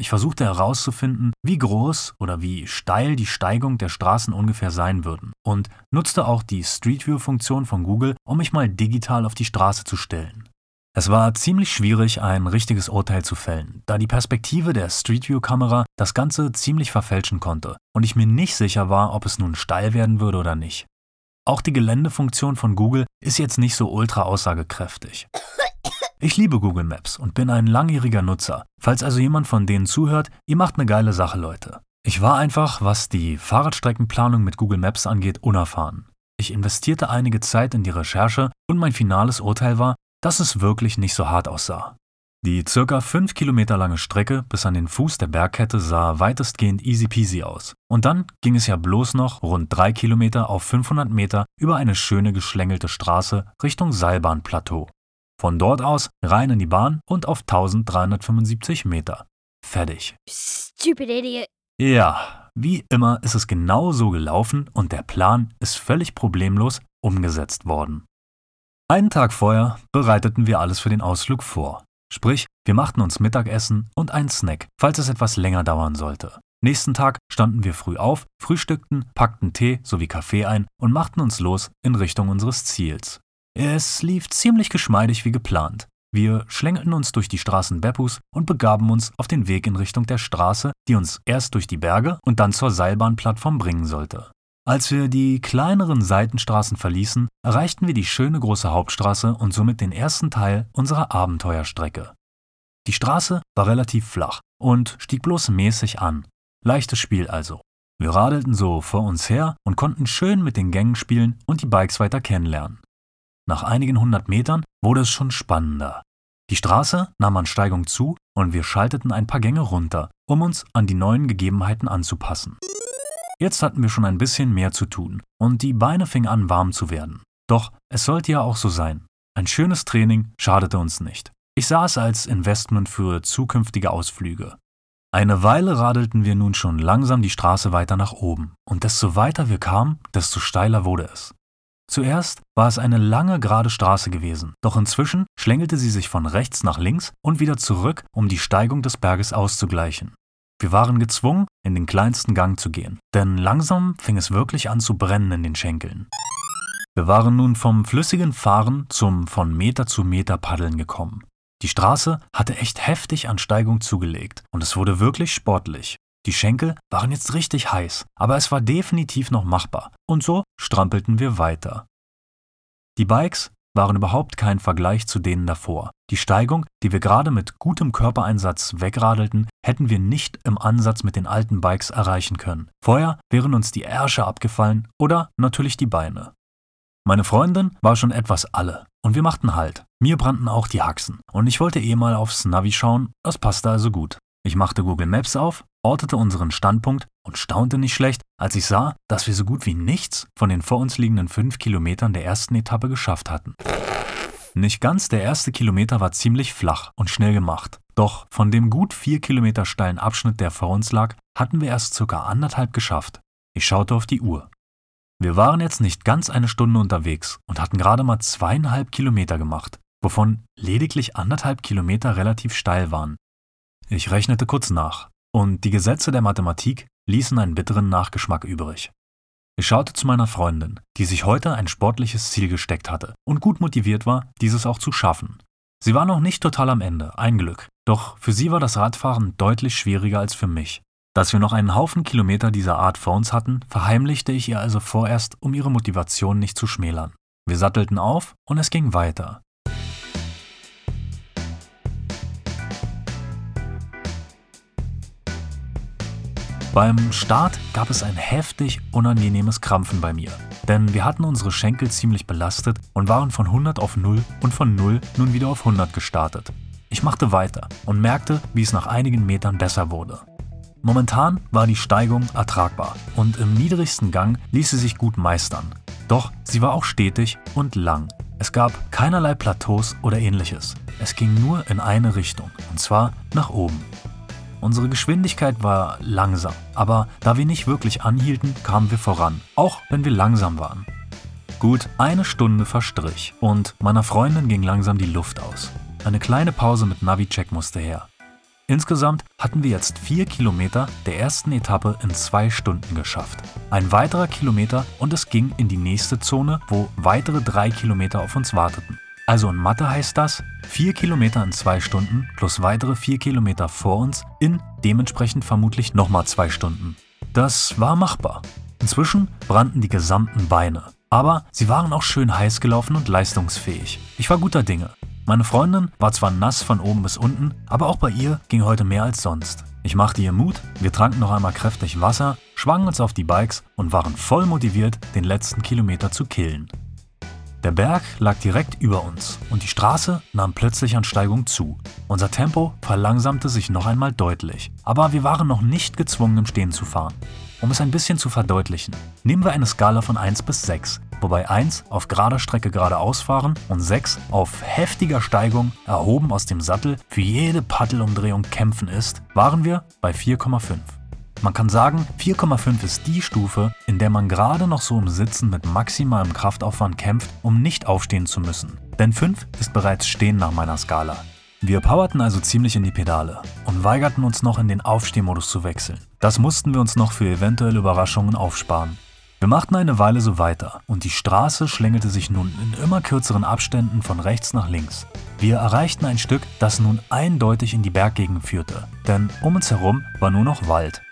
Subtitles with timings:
[0.00, 5.32] Ich versuchte herauszufinden, wie groß oder wie steil die Steigung der Straßen ungefähr sein würden
[5.46, 9.84] und nutzte auch die Street View-Funktion von Google, um mich mal digital auf die Straße
[9.84, 10.48] zu stellen.
[10.94, 15.86] Es war ziemlich schwierig, ein richtiges Urteil zu fällen, da die Perspektive der Street View-Kamera
[15.96, 19.94] das Ganze ziemlich verfälschen konnte und ich mir nicht sicher war, ob es nun steil
[19.94, 20.86] werden würde oder nicht.
[21.46, 25.28] Auch die Geländefunktion von Google ist jetzt nicht so ultra aussagekräftig.
[26.20, 28.66] Ich liebe Google Maps und bin ein langjähriger Nutzer.
[28.78, 31.80] Falls also jemand von denen zuhört, ihr macht eine geile Sache, Leute.
[32.04, 36.06] Ich war einfach, was die Fahrradstreckenplanung mit Google Maps angeht, unerfahren.
[36.38, 40.96] Ich investierte einige Zeit in die Recherche und mein finales Urteil war, dass es wirklich
[40.96, 41.96] nicht so hart aussah.
[42.44, 47.06] Die circa 5 Kilometer lange Strecke bis an den Fuß der Bergkette sah weitestgehend easy
[47.06, 47.74] peasy aus.
[47.88, 51.94] Und dann ging es ja bloß noch rund 3 Kilometer auf 500 Meter über eine
[51.94, 54.88] schöne geschlängelte Straße Richtung Seilbahnplateau.
[55.40, 59.26] Von dort aus rein in die Bahn und auf 1375 Meter.
[59.64, 60.16] Fertig.
[60.28, 61.46] Stupid idiot.
[61.80, 67.66] Ja, wie immer ist es genau so gelaufen und der Plan ist völlig problemlos umgesetzt
[67.66, 68.04] worden.
[68.92, 71.82] Einen Tag vorher bereiteten wir alles für den Ausflug vor.
[72.12, 76.38] Sprich, wir machten uns Mittagessen und einen Snack, falls es etwas länger dauern sollte.
[76.62, 81.40] Nächsten Tag standen wir früh auf, frühstückten, packten Tee sowie Kaffee ein und machten uns
[81.40, 83.20] los in Richtung unseres Ziels.
[83.58, 85.88] Es lief ziemlich geschmeidig wie geplant.
[86.14, 90.04] Wir schlängelten uns durch die Straßen Beppus und begaben uns auf den Weg in Richtung
[90.04, 94.30] der Straße, die uns erst durch die Berge und dann zur Seilbahnplattform bringen sollte.
[94.64, 99.90] Als wir die kleineren Seitenstraßen verließen, erreichten wir die schöne große Hauptstraße und somit den
[99.90, 102.14] ersten Teil unserer Abenteuerstrecke.
[102.86, 106.28] Die Straße war relativ flach und stieg bloß mäßig an.
[106.64, 107.60] Leichtes Spiel also.
[108.00, 111.66] Wir radelten so vor uns her und konnten schön mit den Gängen spielen und die
[111.66, 112.80] Bikes weiter kennenlernen.
[113.48, 116.02] Nach einigen hundert Metern wurde es schon spannender.
[116.50, 120.64] Die Straße nahm an Steigung zu und wir schalteten ein paar Gänge runter, um uns
[120.72, 122.58] an die neuen Gegebenheiten anzupassen.
[123.42, 126.70] Jetzt hatten wir schon ein bisschen mehr zu tun und die Beine fingen an warm
[126.70, 127.24] zu werden.
[127.50, 129.04] Doch es sollte ja auch so sein.
[129.36, 131.32] Ein schönes Training schadete uns nicht.
[131.56, 134.58] Ich sah es als Investment für zukünftige Ausflüge.
[135.12, 139.48] Eine Weile radelten wir nun schon langsam die Straße weiter nach oben, und desto weiter
[139.48, 141.34] wir kamen, desto steiler wurde es.
[141.90, 146.62] Zuerst war es eine lange gerade Straße gewesen, doch inzwischen schlängelte sie sich von rechts
[146.62, 150.14] nach links und wieder zurück, um die Steigung des Berges auszugleichen.
[150.62, 154.78] Wir waren gezwungen, in den kleinsten Gang zu gehen, denn langsam fing es wirklich an
[154.78, 156.08] zu brennen in den Schenkeln.
[156.94, 161.24] Wir waren nun vom flüssigen Fahren zum von Meter zu Meter Paddeln gekommen.
[161.62, 165.96] Die Straße hatte echt heftig an Steigung zugelegt und es wurde wirklich sportlich.
[166.26, 169.90] Die Schenkel waren jetzt richtig heiß, aber es war definitiv noch machbar.
[170.08, 171.86] Und so strampelten wir weiter.
[172.98, 175.90] Die Bikes waren überhaupt kein Vergleich zu denen davor.
[176.10, 181.16] Die Steigung, die wir gerade mit gutem Körpereinsatz wegradelten, hätten wir nicht im Ansatz mit
[181.16, 182.70] den alten Bikes erreichen können.
[182.84, 186.32] Vorher wären uns die Ärsche abgefallen oder natürlich die Beine.
[187.04, 189.84] Meine Freundin war schon etwas alle und wir machten Halt.
[190.00, 193.70] Mir brannten auch die Haxen und ich wollte eh mal aufs Navi schauen, das passte
[193.70, 194.18] also gut.
[194.44, 198.96] Ich machte Google Maps auf, ortete unseren Standpunkt und staunte nicht schlecht, als ich sah,
[199.08, 202.56] dass wir so gut wie nichts von den vor uns liegenden fünf Kilometern der ersten
[202.56, 203.54] Etappe geschafft hatten.
[204.54, 207.78] Nicht ganz der erste Kilometer war ziemlich flach und schnell gemacht.
[207.94, 211.94] Doch von dem gut vier Kilometer steilen Abschnitt, der vor uns lag, hatten wir erst
[211.94, 213.20] circa anderthalb geschafft.
[213.54, 214.50] Ich schaute auf die Uhr.
[215.20, 219.78] Wir waren jetzt nicht ganz eine Stunde unterwegs und hatten gerade mal zweieinhalb Kilometer gemacht,
[220.02, 223.16] wovon lediglich anderthalb Kilometer relativ steil waren.
[223.88, 228.90] Ich rechnete kurz nach, und die Gesetze der Mathematik ließen einen bitteren Nachgeschmack übrig.
[229.58, 233.60] Ich schaute zu meiner Freundin, die sich heute ein sportliches Ziel gesteckt hatte und gut
[233.60, 235.42] motiviert war, dieses auch zu schaffen.
[235.84, 239.36] Sie war noch nicht total am Ende, ein Glück, doch für sie war das Radfahren
[239.36, 240.80] deutlich schwieriger als für mich.
[241.12, 244.78] Dass wir noch einen Haufen Kilometer dieser Art vor uns hatten, verheimlichte ich ihr also
[244.78, 247.14] vorerst, um ihre Motivation nicht zu schmälern.
[247.48, 249.42] Wir sattelten auf und es ging weiter.
[256.74, 260.30] Beim Start gab es ein heftig unangenehmes Krampfen bei mir,
[260.66, 264.74] denn wir hatten unsere Schenkel ziemlich belastet und waren von 100 auf 0 und von
[264.74, 266.50] 0 nun wieder auf 100 gestartet.
[266.88, 270.20] Ich machte weiter und merkte, wie es nach einigen Metern besser wurde.
[270.80, 275.74] Momentan war die Steigung ertragbar und im niedrigsten Gang ließ sie sich gut meistern.
[276.08, 278.08] Doch sie war auch stetig und lang.
[278.38, 280.74] Es gab keinerlei Plateaus oder ähnliches.
[281.00, 283.78] Es ging nur in eine Richtung, und zwar nach oben.
[284.62, 290.04] Unsere Geschwindigkeit war langsam, aber da wir nicht wirklich anhielten, kamen wir voran, auch wenn
[290.04, 290.86] wir langsam waren.
[291.58, 295.72] Gut eine Stunde verstrich und meiner Freundin ging langsam die Luft aus.
[296.04, 298.08] Eine kleine Pause mit Navi-Check musste her.
[298.68, 303.40] Insgesamt hatten wir jetzt vier Kilometer der ersten Etappe in zwei Stunden geschafft.
[303.70, 308.36] Ein weiterer Kilometer und es ging in die nächste Zone, wo weitere drei Kilometer auf
[308.36, 309.00] uns warteten.
[309.26, 313.98] Also in Mathe heißt das, vier Kilometer in zwei Stunden plus weitere vier Kilometer vor
[313.98, 316.96] uns in dementsprechend vermutlich nochmal zwei Stunden.
[317.32, 318.42] Das war machbar.
[318.80, 320.82] Inzwischen brannten die gesamten Beine.
[321.08, 324.00] Aber sie waren auch schön heiß gelaufen und leistungsfähig.
[324.18, 324.90] Ich war guter Dinge.
[325.24, 328.82] Meine Freundin war zwar nass von oben bis unten, aber auch bei ihr ging heute
[328.82, 329.64] mehr als sonst.
[329.84, 333.62] Ich machte ihr Mut, wir tranken noch einmal kräftig Wasser, schwangen uns auf die Bikes
[333.76, 336.68] und waren voll motiviert, den letzten Kilometer zu killen.
[337.62, 341.78] Der Berg lag direkt über uns und die Straße nahm plötzlich an Steigung zu.
[342.08, 346.72] Unser Tempo verlangsamte sich noch einmal deutlich, aber wir waren noch nicht gezwungen, im Stehen
[346.72, 347.14] zu fahren.
[347.60, 351.48] Um es ein bisschen zu verdeutlichen, nehmen wir eine Skala von 1 bis 6, wobei
[351.48, 356.96] 1 auf gerader Strecke geradeaus fahren und 6 auf heftiger Steigung, erhoben aus dem Sattel,
[357.06, 360.78] für jede Paddelumdrehung kämpfen ist, waren wir bei 4,5.
[361.42, 365.50] Man kann sagen, 4,5 ist die Stufe, in der man gerade noch so im Sitzen
[365.50, 368.78] mit maximalem Kraftaufwand kämpft, um nicht aufstehen zu müssen.
[369.00, 371.16] Denn 5 ist bereits Stehen nach meiner Skala.
[371.60, 375.64] Wir powerten also ziemlich in die Pedale und weigerten uns noch in den Aufstehmodus zu
[375.64, 375.98] wechseln.
[376.20, 378.96] Das mussten wir uns noch für eventuelle Überraschungen aufsparen.
[379.40, 383.42] Wir machten eine Weile so weiter und die Straße schlängelte sich nun in immer kürzeren
[383.42, 385.08] Abständen von rechts nach links.
[385.40, 390.04] Wir erreichten ein Stück, das nun eindeutig in die Berggegend führte, denn um uns herum
[390.20, 391.02] war nur noch Wald.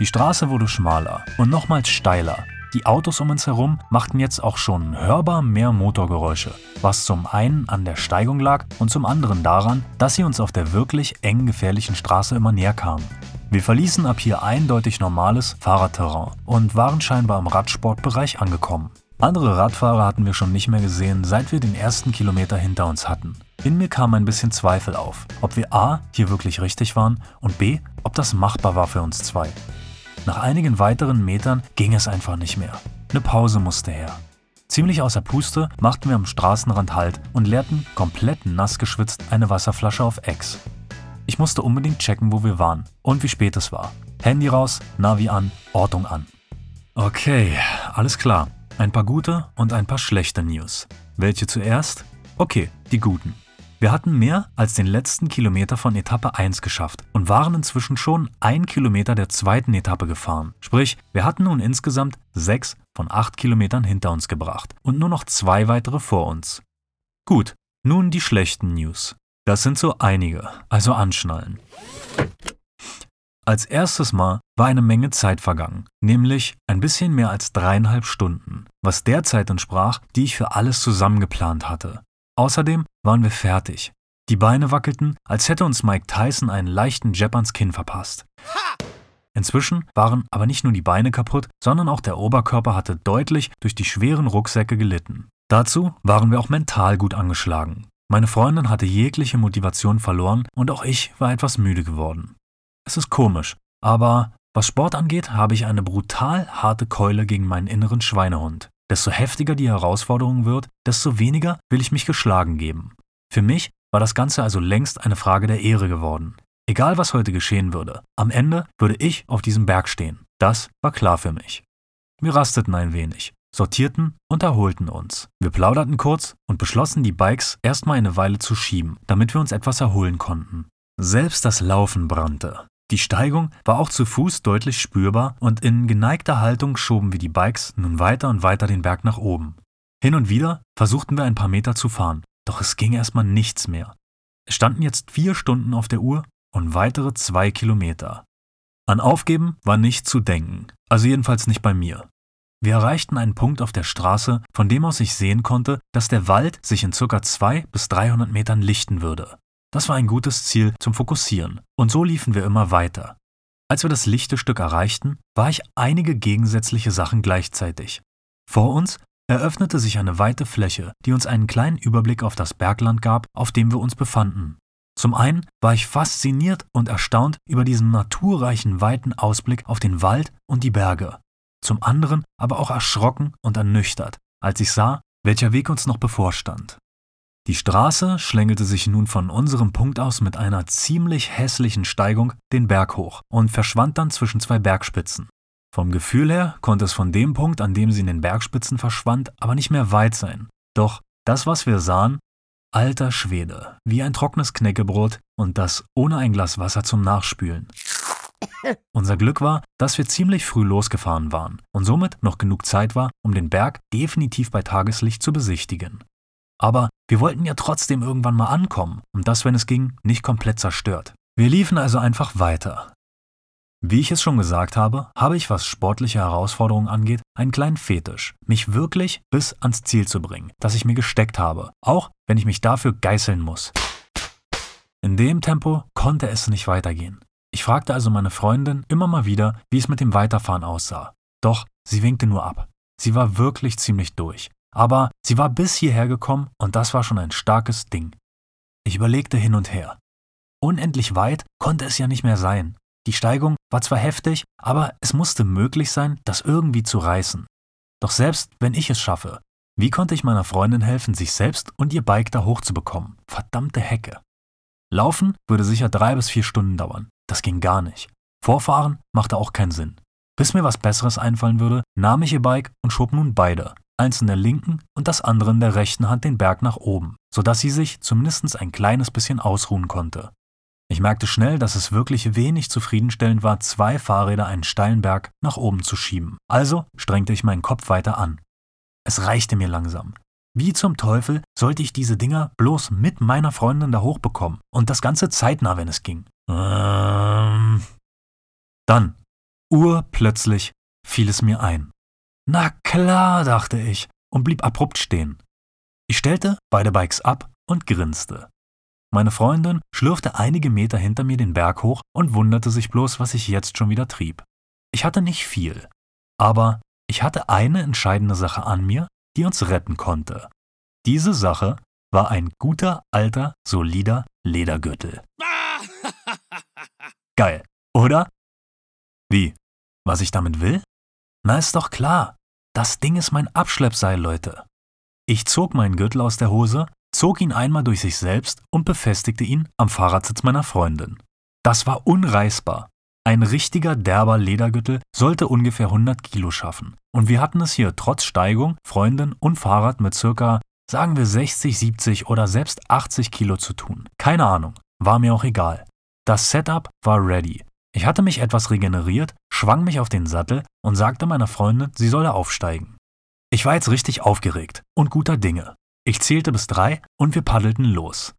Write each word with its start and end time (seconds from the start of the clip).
Die 0.00 0.06
Straße 0.06 0.50
wurde 0.50 0.66
schmaler 0.66 1.24
und 1.38 1.50
nochmals 1.50 1.88
steiler, 1.88 2.44
die 2.74 2.84
Autos 2.84 3.20
um 3.20 3.30
uns 3.30 3.46
herum 3.46 3.78
machten 3.88 4.18
jetzt 4.18 4.42
auch 4.42 4.56
schon 4.56 4.98
hörbar 4.98 5.42
mehr 5.42 5.70
Motorgeräusche, 5.70 6.52
was 6.82 7.04
zum 7.04 7.24
einen 7.24 7.68
an 7.68 7.84
der 7.84 7.94
Steigung 7.94 8.40
lag 8.40 8.64
und 8.80 8.90
zum 8.90 9.06
anderen 9.06 9.44
daran, 9.44 9.84
dass 9.96 10.16
sie 10.16 10.24
uns 10.24 10.40
auf 10.40 10.50
der 10.50 10.72
wirklich 10.72 11.14
eng 11.22 11.46
gefährlichen 11.46 11.94
Straße 11.94 12.34
immer 12.34 12.50
näher 12.50 12.72
kamen. 12.72 13.04
Wir 13.48 13.62
verließen 13.62 14.06
ab 14.06 14.18
hier 14.18 14.42
eindeutig 14.42 14.98
normales 14.98 15.54
Fahrradterrain 15.60 16.32
und 16.44 16.74
waren 16.74 17.00
scheinbar 17.00 17.38
im 17.38 17.46
Radsportbereich 17.46 18.40
angekommen. 18.40 18.90
Andere 19.20 19.56
Radfahrer 19.56 20.04
hatten 20.04 20.26
wir 20.26 20.34
schon 20.34 20.50
nicht 20.50 20.66
mehr 20.66 20.80
gesehen, 20.80 21.22
seit 21.22 21.52
wir 21.52 21.60
den 21.60 21.76
ersten 21.76 22.10
Kilometer 22.10 22.56
hinter 22.56 22.86
uns 22.86 23.08
hatten. 23.08 23.36
In 23.62 23.78
mir 23.78 23.88
kam 23.88 24.12
ein 24.14 24.24
bisschen 24.24 24.50
Zweifel 24.50 24.96
auf, 24.96 25.28
ob 25.40 25.56
wir 25.56 25.72
A 25.72 26.00
hier 26.10 26.28
wirklich 26.28 26.60
richtig 26.60 26.96
waren 26.96 27.22
und 27.40 27.56
B, 27.58 27.78
ob 28.02 28.14
das 28.14 28.34
machbar 28.34 28.74
war 28.74 28.88
für 28.88 29.00
uns 29.00 29.22
zwei. 29.22 29.48
Nach 30.26 30.38
einigen 30.38 30.78
weiteren 30.78 31.24
Metern 31.24 31.62
ging 31.76 31.94
es 31.94 32.08
einfach 32.08 32.36
nicht 32.36 32.56
mehr. 32.56 32.72
Eine 33.10 33.20
Pause 33.20 33.60
musste 33.60 33.90
her. 33.90 34.18
Ziemlich 34.68 35.02
außer 35.02 35.20
Puste 35.20 35.68
machten 35.80 36.08
wir 36.08 36.16
am 36.16 36.24
Straßenrand 36.24 36.94
Halt 36.94 37.20
und 37.34 37.46
leerten, 37.46 37.86
komplett 37.94 38.46
nass 38.46 38.78
geschwitzt, 38.78 39.24
eine 39.30 39.50
Wasserflasche 39.50 40.02
auf 40.02 40.20
Ex. 40.22 40.58
Ich 41.26 41.38
musste 41.38 41.62
unbedingt 41.62 41.98
checken, 41.98 42.32
wo 42.32 42.42
wir 42.42 42.58
waren 42.58 42.84
und 43.02 43.22
wie 43.22 43.28
spät 43.28 43.56
es 43.56 43.70
war. 43.70 43.92
Handy 44.22 44.48
raus, 44.48 44.80
Navi 44.96 45.28
an, 45.28 45.50
Ortung 45.74 46.06
an. 46.06 46.26
Okay, 46.94 47.58
alles 47.92 48.16
klar. 48.16 48.48
Ein 48.78 48.92
paar 48.92 49.04
gute 49.04 49.46
und 49.54 49.72
ein 49.72 49.86
paar 49.86 49.98
schlechte 49.98 50.42
News. 50.42 50.88
Welche 51.16 51.46
zuerst? 51.46 52.04
Okay, 52.38 52.70
die 52.90 52.98
guten. 52.98 53.34
Wir 53.84 53.92
hatten 53.92 54.18
mehr 54.18 54.48
als 54.56 54.72
den 54.72 54.86
letzten 54.86 55.28
Kilometer 55.28 55.76
von 55.76 55.94
Etappe 55.94 56.36
1 56.36 56.62
geschafft 56.62 57.04
und 57.12 57.28
waren 57.28 57.52
inzwischen 57.52 57.98
schon 57.98 58.30
ein 58.40 58.64
Kilometer 58.64 59.14
der 59.14 59.28
zweiten 59.28 59.74
Etappe 59.74 60.06
gefahren. 60.06 60.54
Sprich, 60.60 60.96
wir 61.12 61.22
hatten 61.22 61.44
nun 61.44 61.60
insgesamt 61.60 62.16
sechs 62.32 62.78
von 62.96 63.10
acht 63.10 63.36
Kilometern 63.36 63.84
hinter 63.84 64.10
uns 64.10 64.26
gebracht 64.26 64.74
und 64.80 64.98
nur 64.98 65.10
noch 65.10 65.24
zwei 65.24 65.68
weitere 65.68 66.00
vor 66.00 66.28
uns. 66.28 66.62
Gut, 67.28 67.56
nun 67.86 68.10
die 68.10 68.22
schlechten 68.22 68.72
News. 68.72 69.16
Das 69.44 69.62
sind 69.62 69.76
so 69.76 69.98
einige, 69.98 70.48
also 70.70 70.94
anschnallen. 70.94 71.60
Als 73.44 73.66
erstes 73.66 74.14
Mal 74.14 74.40
war 74.56 74.68
eine 74.68 74.80
Menge 74.80 75.10
Zeit 75.10 75.42
vergangen, 75.42 75.84
nämlich 76.00 76.54
ein 76.66 76.80
bisschen 76.80 77.14
mehr 77.14 77.28
als 77.28 77.52
dreieinhalb 77.52 78.06
Stunden, 78.06 78.64
was 78.82 79.04
der 79.04 79.24
Zeit 79.24 79.50
entsprach, 79.50 80.00
die 80.16 80.24
ich 80.24 80.36
für 80.38 80.52
alles 80.52 80.80
zusammengeplant 80.80 81.68
hatte. 81.68 82.02
Außerdem 82.36 82.84
waren 83.04 83.22
wir 83.22 83.30
fertig. 83.30 83.92
Die 84.28 84.36
Beine 84.36 84.70
wackelten, 84.70 85.16
als 85.28 85.48
hätte 85.48 85.64
uns 85.64 85.82
Mike 85.82 86.06
Tyson 86.06 86.50
einen 86.50 86.68
leichten 86.68 87.12
Jab 87.12 87.34
ans 87.36 87.52
Kinn 87.52 87.72
verpasst. 87.72 88.24
Inzwischen 89.36 89.84
waren 89.94 90.24
aber 90.30 90.46
nicht 90.46 90.64
nur 90.64 90.72
die 90.72 90.82
Beine 90.82 91.10
kaputt, 91.10 91.48
sondern 91.62 91.88
auch 91.88 92.00
der 92.00 92.18
Oberkörper 92.18 92.74
hatte 92.74 92.96
deutlich 92.96 93.50
durch 93.60 93.74
die 93.74 93.84
schweren 93.84 94.26
Rucksäcke 94.26 94.76
gelitten. 94.76 95.28
Dazu 95.48 95.94
waren 96.02 96.30
wir 96.30 96.40
auch 96.40 96.48
mental 96.48 96.96
gut 96.96 97.14
angeschlagen. 97.14 97.88
Meine 98.08 98.26
Freundin 98.26 98.68
hatte 98.68 98.86
jegliche 98.86 99.38
Motivation 99.38 99.98
verloren 99.98 100.46
und 100.54 100.70
auch 100.70 100.84
ich 100.84 101.12
war 101.18 101.32
etwas 101.32 101.58
müde 101.58 101.84
geworden. 101.84 102.36
Es 102.86 102.96
ist 102.96 103.10
komisch, 103.10 103.56
aber 103.82 104.32
was 104.54 104.66
Sport 104.66 104.94
angeht, 104.94 105.32
habe 105.32 105.54
ich 105.54 105.66
eine 105.66 105.82
brutal 105.82 106.48
harte 106.48 106.86
Keule 106.86 107.26
gegen 107.26 107.46
meinen 107.46 107.66
inneren 107.66 108.00
Schweinehund. 108.00 108.70
Desto 108.90 109.10
heftiger 109.10 109.54
die 109.54 109.68
Herausforderung 109.68 110.44
wird, 110.44 110.68
desto 110.86 111.18
weniger 111.18 111.58
will 111.70 111.80
ich 111.80 111.92
mich 111.92 112.06
geschlagen 112.06 112.58
geben. 112.58 112.92
Für 113.32 113.42
mich 113.42 113.70
war 113.92 114.00
das 114.00 114.14
Ganze 114.14 114.42
also 114.42 114.60
längst 114.60 115.04
eine 115.04 115.16
Frage 115.16 115.46
der 115.46 115.60
Ehre 115.60 115.88
geworden. 115.88 116.36
Egal 116.66 116.96
was 116.98 117.14
heute 117.14 117.32
geschehen 117.32 117.72
würde, 117.72 118.02
am 118.16 118.30
Ende 118.30 118.66
würde 118.78 118.96
ich 118.98 119.24
auf 119.28 119.42
diesem 119.42 119.66
Berg 119.66 119.88
stehen. 119.88 120.24
Das 120.38 120.70
war 120.82 120.92
klar 120.92 121.18
für 121.18 121.32
mich. 121.32 121.62
Wir 122.20 122.34
rasteten 122.34 122.74
ein 122.74 122.92
wenig, 122.92 123.34
sortierten 123.54 124.16
und 124.30 124.42
erholten 124.42 124.88
uns. 124.88 125.28
Wir 125.40 125.50
plauderten 125.50 125.96
kurz 125.96 126.36
und 126.48 126.58
beschlossen, 126.58 127.02
die 127.02 127.12
Bikes 127.12 127.58
erstmal 127.62 127.98
eine 127.98 128.16
Weile 128.16 128.38
zu 128.38 128.54
schieben, 128.54 128.98
damit 129.06 129.34
wir 129.34 129.40
uns 129.40 129.52
etwas 129.52 129.80
erholen 129.80 130.18
konnten. 130.18 130.66
Selbst 131.00 131.44
das 131.44 131.60
Laufen 131.60 132.08
brannte. 132.08 132.66
Die 132.90 132.98
Steigung 132.98 133.50
war 133.64 133.78
auch 133.78 133.88
zu 133.88 134.04
Fuß 134.04 134.42
deutlich 134.42 134.80
spürbar 134.80 135.36
und 135.40 135.64
in 135.64 135.86
geneigter 135.86 136.40
Haltung 136.40 136.76
schoben 136.76 137.12
wir 137.12 137.18
die 137.18 137.28
Bikes 137.28 137.74
nun 137.76 137.98
weiter 137.98 138.28
und 138.28 138.42
weiter 138.42 138.66
den 138.66 138.82
Berg 138.82 139.04
nach 139.04 139.18
oben. 139.18 139.56
Hin 140.02 140.14
und 140.14 140.28
wieder 140.28 140.62
versuchten 140.76 141.16
wir 141.16 141.24
ein 141.24 141.34
paar 141.34 141.48
Meter 141.48 141.74
zu 141.74 141.88
fahren, 141.88 142.22
doch 142.46 142.60
es 142.60 142.76
ging 142.76 142.92
erstmal 142.92 143.24
nichts 143.24 143.68
mehr. 143.68 143.96
Es 144.46 144.54
standen 144.54 144.82
jetzt 144.82 145.10
vier 145.10 145.34
Stunden 145.34 145.72
auf 145.72 145.88
der 145.88 146.00
Uhr 146.00 146.24
und 146.54 146.74
weitere 146.74 147.14
zwei 147.14 147.50
Kilometer. 147.50 148.24
An 148.86 149.00
Aufgeben 149.00 149.56
war 149.64 149.78
nicht 149.78 150.06
zu 150.06 150.20
denken, 150.20 150.66
also 150.90 151.06
jedenfalls 151.06 151.46
nicht 151.46 151.62
bei 151.62 151.72
mir. 151.72 152.08
Wir 152.62 152.74
erreichten 152.74 153.16
einen 153.16 153.34
Punkt 153.34 153.62
auf 153.62 153.72
der 153.72 153.82
Straße, 153.82 154.42
von 154.54 154.68
dem 154.68 154.84
aus 154.84 155.00
ich 155.00 155.14
sehen 155.14 155.42
konnte, 155.42 155.80
dass 155.92 156.08
der 156.08 156.28
Wald 156.28 156.64
sich 156.64 156.84
in 156.84 156.92
circa 156.92 157.22
zwei 157.22 157.66
bis 157.72 157.88
300 157.88 158.30
Metern 158.30 158.62
lichten 158.62 159.00
würde. 159.00 159.38
Das 159.74 159.88
war 159.88 159.96
ein 159.96 160.06
gutes 160.06 160.44
Ziel 160.44 160.72
zum 160.78 160.94
Fokussieren, 160.94 161.60
und 161.76 161.90
so 161.90 162.04
liefen 162.04 162.36
wir 162.36 162.44
immer 162.44 162.70
weiter. 162.70 163.18
Als 163.68 163.82
wir 163.82 163.90
das 163.90 164.06
lichte 164.06 164.38
Stück 164.38 164.60
erreichten, 164.60 165.18
war 165.36 165.50
ich 165.50 165.62
einige 165.74 166.14
gegensätzliche 166.14 166.92
Sachen 166.92 167.22
gleichzeitig. 167.22 168.00
Vor 168.48 168.72
uns 168.72 169.00
eröffnete 169.28 169.80
sich 169.80 169.98
eine 169.98 170.20
weite 170.20 170.46
Fläche, 170.46 170.92
die 171.04 171.12
uns 171.12 171.26
einen 171.26 171.48
kleinen 171.48 171.76
Überblick 171.76 172.22
auf 172.22 172.36
das 172.36 172.54
Bergland 172.54 173.02
gab, 173.02 173.26
auf 173.34 173.50
dem 173.50 173.72
wir 173.72 173.80
uns 173.80 173.96
befanden. 173.96 174.58
Zum 174.96 175.12
einen 175.12 175.44
war 175.60 175.74
ich 175.74 175.88
fasziniert 175.88 176.66
und 176.72 176.88
erstaunt 176.88 177.38
über 177.48 177.64
diesen 177.64 177.90
naturreichen 177.90 178.80
weiten 178.80 179.12
Ausblick 179.12 179.66
auf 179.66 179.80
den 179.80 180.02
Wald 180.02 180.32
und 180.48 180.62
die 180.62 180.70
Berge. 180.70 181.18
Zum 181.64 181.82
anderen 181.82 182.22
aber 182.38 182.60
auch 182.60 182.70
erschrocken 182.70 183.34
und 183.42 183.56
ernüchtert, 183.56 184.18
als 184.40 184.60
ich 184.60 184.70
sah, 184.70 185.00
welcher 185.24 185.52
Weg 185.52 185.68
uns 185.68 185.88
noch 185.88 185.96
bevorstand. 185.96 186.78
Die 187.46 187.54
Straße 187.54 188.18
schlängelte 188.18 188.64
sich 188.64 188.86
nun 188.86 189.06
von 189.06 189.28
unserem 189.28 189.72
Punkt 189.72 190.00
aus 190.00 190.22
mit 190.22 190.38
einer 190.38 190.66
ziemlich 190.66 191.30
hässlichen 191.30 191.84
Steigung 191.84 192.32
den 192.54 192.68
Berg 192.68 192.96
hoch 192.96 193.20
und 193.30 193.50
verschwand 193.50 193.98
dann 193.98 194.10
zwischen 194.10 194.40
zwei 194.40 194.58
Bergspitzen. 194.58 195.28
Vom 195.74 195.90
Gefühl 195.90 196.30
her 196.30 196.56
konnte 196.62 196.86
es 196.86 196.94
von 196.94 197.12
dem 197.12 197.34
Punkt, 197.34 197.60
an 197.60 197.74
dem 197.74 197.92
sie 197.92 198.00
in 198.00 198.06
den 198.06 198.22
Bergspitzen 198.22 198.78
verschwand, 198.78 199.30
aber 199.40 199.54
nicht 199.54 199.70
mehr 199.70 199.92
weit 199.92 200.14
sein. 200.14 200.48
Doch 200.74 201.02
das, 201.26 201.46
was 201.46 201.66
wir 201.66 201.80
sahen, 201.80 202.18
alter 202.72 203.12
Schwede, 203.12 203.76
wie 203.84 204.02
ein 204.02 204.14
trockenes 204.14 204.54
Knäckebrot 204.54 205.20
und 205.36 205.58
das 205.58 205.84
ohne 205.94 206.16
ein 206.16 206.32
Glas 206.32 206.56
Wasser 206.56 206.82
zum 206.82 207.02
Nachspülen. 207.02 207.68
Unser 208.94 209.18
Glück 209.18 209.42
war, 209.42 209.62
dass 209.78 209.98
wir 209.98 210.06
ziemlich 210.06 210.46
früh 210.46 210.64
losgefahren 210.64 211.30
waren 211.30 211.60
und 211.74 211.84
somit 211.84 212.16
noch 212.22 212.38
genug 212.38 212.64
Zeit 212.64 212.94
war, 212.94 213.10
um 213.22 213.34
den 213.34 213.50
Berg 213.50 213.80
definitiv 213.92 214.50
bei 214.50 214.62
Tageslicht 214.62 215.22
zu 215.22 215.30
besichtigen. 215.30 216.02
Aber 216.64 216.88
wir 217.10 217.20
wollten 217.20 217.44
ja 217.44 217.52
trotzdem 217.52 218.00
irgendwann 218.00 218.36
mal 218.36 218.46
ankommen 218.46 219.02
und 219.14 219.28
das, 219.28 219.44
wenn 219.44 219.54
es 219.54 219.66
ging, 219.66 219.98
nicht 220.02 220.22
komplett 220.22 220.58
zerstört. 220.58 221.12
Wir 221.36 221.50
liefen 221.50 221.76
also 221.76 221.98
einfach 221.98 222.38
weiter. 222.38 222.94
Wie 223.84 224.00
ich 224.00 224.10
es 224.10 224.22
schon 224.22 224.38
gesagt 224.38 224.74
habe, 224.74 225.10
habe 225.14 225.36
ich, 225.36 225.50
was 225.50 225.66
sportliche 225.66 226.20
Herausforderungen 226.20 226.88
angeht, 226.88 227.20
einen 227.36 227.50
kleinen 227.50 227.76
Fetisch, 227.76 228.34
mich 228.46 228.72
wirklich 228.72 229.20
bis 229.30 229.52
ans 229.60 229.82
Ziel 229.82 230.08
zu 230.08 230.22
bringen, 230.22 230.52
das 230.58 230.74
ich 230.74 230.86
mir 230.86 230.94
gesteckt 230.94 231.38
habe, 231.38 231.70
auch 231.84 232.10
wenn 232.26 232.38
ich 232.38 232.46
mich 232.46 232.62
dafür 232.62 232.94
geißeln 232.94 233.40
muss. 233.40 233.70
In 235.02 235.18
dem 235.18 235.42
Tempo 235.42 235.84
konnte 235.92 236.30
es 236.30 236.48
nicht 236.48 236.66
weitergehen. 236.66 237.20
Ich 237.52 237.62
fragte 237.62 237.92
also 237.92 238.08
meine 238.08 238.30
Freundin 238.30 238.86
immer 238.88 239.06
mal 239.06 239.26
wieder, 239.26 239.60
wie 239.70 239.76
es 239.76 239.88
mit 239.88 240.00
dem 240.00 240.14
Weiterfahren 240.14 240.64
aussah. 240.64 241.12
Doch 241.42 241.66
sie 241.86 242.02
winkte 242.02 242.26
nur 242.26 242.42
ab. 242.42 242.70
Sie 242.98 243.14
war 243.14 243.36
wirklich 243.36 243.76
ziemlich 243.76 244.14
durch 244.14 244.48
aber 244.74 245.10
sie 245.24 245.38
war 245.38 245.48
bis 245.48 245.74
hierher 245.74 246.08
gekommen 246.08 246.50
und 246.58 246.76
das 246.76 246.94
war 246.94 247.04
schon 247.04 247.18
ein 247.18 247.30
starkes 247.30 247.86
Ding. 247.86 248.14
Ich 248.86 248.96
überlegte 248.96 249.36
hin 249.36 249.54
und 249.54 249.72
her. 249.72 249.98
Unendlich 250.62 251.14
weit 251.14 251.44
konnte 251.58 251.84
es 251.84 251.98
ja 251.98 252.06
nicht 252.06 252.24
mehr 252.24 252.36
sein. 252.36 252.76
Die 253.06 253.12
Steigung 253.12 253.56
war 253.70 253.82
zwar 253.82 253.98
heftig, 253.98 254.44
aber 254.60 254.94
es 255.00 255.12
musste 255.12 255.44
möglich 255.44 255.90
sein, 255.90 256.20
das 256.24 256.40
irgendwie 256.40 256.82
zu 256.82 256.98
reißen. 256.98 257.46
Doch 258.00 258.10
selbst 258.10 258.50
wenn 258.60 258.74
ich 258.74 258.90
es 258.90 259.00
schaffe, 259.00 259.40
wie 259.76 259.90
konnte 259.90 260.14
ich 260.14 260.24
meiner 260.24 260.44
Freundin 260.44 260.82
helfen, 260.82 261.14
sich 261.14 261.32
selbst 261.32 261.72
und 261.76 261.92
ihr 261.92 262.02
Bike 262.02 262.30
da 262.30 262.44
hochzubekommen? 262.44 263.18
Verdammte 263.28 263.80
Hecke. 263.80 264.20
Laufen 264.92 265.36
würde 265.48 265.64
sicher 265.64 265.88
drei 265.88 266.14
bis 266.14 266.30
vier 266.30 266.44
Stunden 266.44 266.76
dauern. 266.76 267.08
Das 267.28 267.42
ging 267.42 267.60
gar 267.60 267.82
nicht. 267.82 268.08
Vorfahren 268.44 269.00
machte 269.12 269.36
auch 269.36 269.52
keinen 269.52 269.72
Sinn. 269.72 269.96
Bis 270.36 270.54
mir 270.54 270.64
was 270.64 270.78
Besseres 270.78 271.18
einfallen 271.18 271.60
würde, 271.60 271.82
nahm 271.98 272.22
ich 272.22 272.32
ihr 272.32 272.42
Bike 272.42 272.72
und 272.84 272.92
schob 272.92 273.12
nun 273.12 273.34
beide, 273.34 273.74
eins 273.96 274.20
in 274.20 274.26
der 274.26 274.36
linken 274.36 274.80
und 274.96 275.08
das 275.08 275.20
andere 275.20 275.50
in 275.50 275.60
der 275.60 275.74
rechten 275.74 276.08
Hand 276.08 276.24
den 276.24 276.38
Berg 276.38 276.62
nach 276.62 276.76
oben, 276.76 277.16
sodass 277.32 277.60
sie 277.60 277.70
sich 277.70 278.00
zumindest 278.00 278.58
ein 278.60 278.72
kleines 278.72 279.10
bisschen 279.10 279.40
ausruhen 279.40 279.88
konnte. 279.88 280.30
Ich 280.90 281.00
merkte 281.00 281.26
schnell, 281.26 281.58
dass 281.58 281.76
es 281.76 281.92
wirklich 281.92 282.34
wenig 282.34 282.70
zufriedenstellend 282.70 283.42
war, 283.42 283.58
zwei 283.60 283.98
Fahrräder 283.98 284.46
einen 284.46 284.64
steilen 284.64 285.00
Berg 285.00 285.30
nach 285.42 285.56
oben 285.56 285.82
zu 285.82 285.96
schieben. 285.96 286.36
Also 286.48 286.84
strengte 286.96 287.32
ich 287.32 287.44
meinen 287.44 287.62
Kopf 287.62 287.88
weiter 287.88 288.18
an. 288.18 288.40
Es 289.06 289.22
reichte 289.26 289.56
mir 289.56 289.68
langsam. 289.68 290.14
Wie 290.56 290.72
zum 290.72 290.96
Teufel 290.96 291.42
sollte 291.58 291.82
ich 291.82 291.92
diese 291.92 292.16
Dinger 292.16 292.52
bloß 292.58 292.90
mit 292.90 293.20
meiner 293.20 293.50
Freundin 293.50 293.92
da 293.92 294.02
hochbekommen 294.02 294.60
und 294.72 294.88
das 294.88 295.02
Ganze 295.02 295.28
zeitnah, 295.28 295.76
wenn 295.76 295.88
es 295.88 296.02
ging. 296.02 296.26
Ähm. 296.48 297.82
Dann, 298.86 299.16
urplötzlich, 299.72 300.72
fiel 301.04 301.28
es 301.28 301.42
mir 301.42 301.60
ein. 301.60 301.90
Na 302.46 302.70
klar, 302.82 303.44
dachte 303.44 303.78
ich 303.80 304.08
und 304.32 304.44
blieb 304.44 304.64
abrupt 304.64 304.98
stehen. 304.98 305.42
Ich 306.08 306.18
stellte 306.18 306.58
beide 306.70 306.92
Bikes 306.92 307.20
ab 307.22 307.50
und 307.68 307.86
grinste. 307.86 308.50
Meine 309.12 309.30
Freundin 309.30 309.80
schlürfte 309.94 310.34
einige 310.34 310.70
Meter 310.70 310.98
hinter 310.98 311.24
mir 311.24 311.36
den 311.36 311.54
Berg 311.54 311.82
hoch 311.82 312.02
und 312.14 312.34
wunderte 312.34 312.70
sich 312.70 312.90
bloß, 312.90 313.20
was 313.20 313.32
ich 313.32 313.48
jetzt 313.48 313.78
schon 313.78 313.88
wieder 313.88 314.08
trieb. 314.08 314.42
Ich 314.92 315.04
hatte 315.04 315.22
nicht 315.22 315.46
viel, 315.46 315.88
aber 316.38 316.80
ich 317.08 317.22
hatte 317.22 317.48
eine 317.48 317.82
entscheidende 317.82 318.34
Sache 318.34 318.64
an 318.66 318.84
mir, 318.84 319.08
die 319.36 319.44
uns 319.44 319.68
retten 319.68 319.96
konnte. 319.96 320.48
Diese 321.06 321.32
Sache 321.32 321.76
war 322.12 322.30
ein 322.30 322.52
guter, 322.58 323.02
alter, 323.12 323.54
solider 323.66 324.26
Ledergürtel. 324.46 325.22
Geil, 327.36 327.64
oder? 327.96 328.28
Wie? 329.30 329.54
Was 330.06 330.20
ich 330.20 330.30
damit 330.30 330.60
will? 330.60 330.82
Na, 331.46 331.58
ist 331.58 331.76
doch 331.76 331.90
klar. 331.90 332.36
Das 332.74 332.98
Ding 332.98 333.16
ist 333.16 333.30
mein 333.30 333.48
Abschleppseil, 333.48 334.18
Leute. 334.18 334.64
Ich 335.26 335.44
zog 335.46 335.74
meinen 335.74 335.96
Gürtel 335.96 336.22
aus 336.22 336.38
der 336.38 336.50
Hose, 336.50 336.86
zog 337.14 337.40
ihn 337.40 337.52
einmal 337.52 337.84
durch 337.84 338.00
sich 338.00 338.16
selbst 338.16 338.62
und 338.70 338.84
befestigte 338.84 339.44
ihn 339.44 339.68
am 339.76 339.88
Fahrradsitz 339.88 340.42
meiner 340.42 340.62
Freundin. 340.62 341.18
Das 341.62 341.86
war 341.86 342.06
unreißbar. 342.06 342.88
Ein 343.26 343.42
richtiger 343.42 343.94
derber 343.94 344.36
Ledergürtel 344.36 345.00
sollte 345.14 345.48
ungefähr 345.48 345.86
100 345.86 346.22
Kilo 346.22 346.50
schaffen. 346.50 346.96
Und 347.14 347.28
wir 347.28 347.40
hatten 347.40 347.60
es 347.60 347.72
hier 347.72 347.94
trotz 347.94 348.24
Steigung, 348.24 348.76
Freundin 348.86 349.34
und 349.38 349.56
Fahrrad 349.56 350.00
mit 350.00 350.14
circa, 350.14 350.60
sagen 350.90 351.16
wir 351.16 351.24
60, 351.24 351.78
70 351.78 352.26
oder 352.26 352.46
selbst 352.46 352.90
80 352.90 353.30
Kilo 353.30 353.56
zu 353.56 353.72
tun. 353.72 354.08
Keine 354.18 354.46
Ahnung, 354.46 354.74
war 355.02 355.18
mir 355.18 355.32
auch 355.32 355.44
egal. 355.44 355.86
Das 356.26 356.50
Setup 356.50 356.90
war 357.02 357.24
ready. 357.24 357.64
Ich 357.94 358.06
hatte 358.06 358.22
mich 358.22 358.40
etwas 358.40 358.70
regeneriert, 358.70 359.34
schwang 359.52 359.84
mich 359.84 360.00
auf 360.00 360.08
den 360.08 360.26
Sattel 360.26 360.64
und 360.84 360.96
sagte 360.96 361.26
meiner 361.26 361.46
Freundin, 361.46 361.92
sie 361.94 362.08
solle 362.08 362.34
aufsteigen. 362.34 362.96
Ich 363.50 363.64
war 363.64 363.74
jetzt 363.74 363.88
richtig 363.88 364.20
aufgeregt 364.20 364.82
und 364.96 365.10
guter 365.10 365.36
Dinge. 365.36 365.76
Ich 366.04 366.20
zählte 366.20 366.50
bis 366.50 366.66
drei 366.66 367.00
und 367.18 367.36
wir 367.36 367.42
paddelten 367.42 367.84
los. 367.84 368.34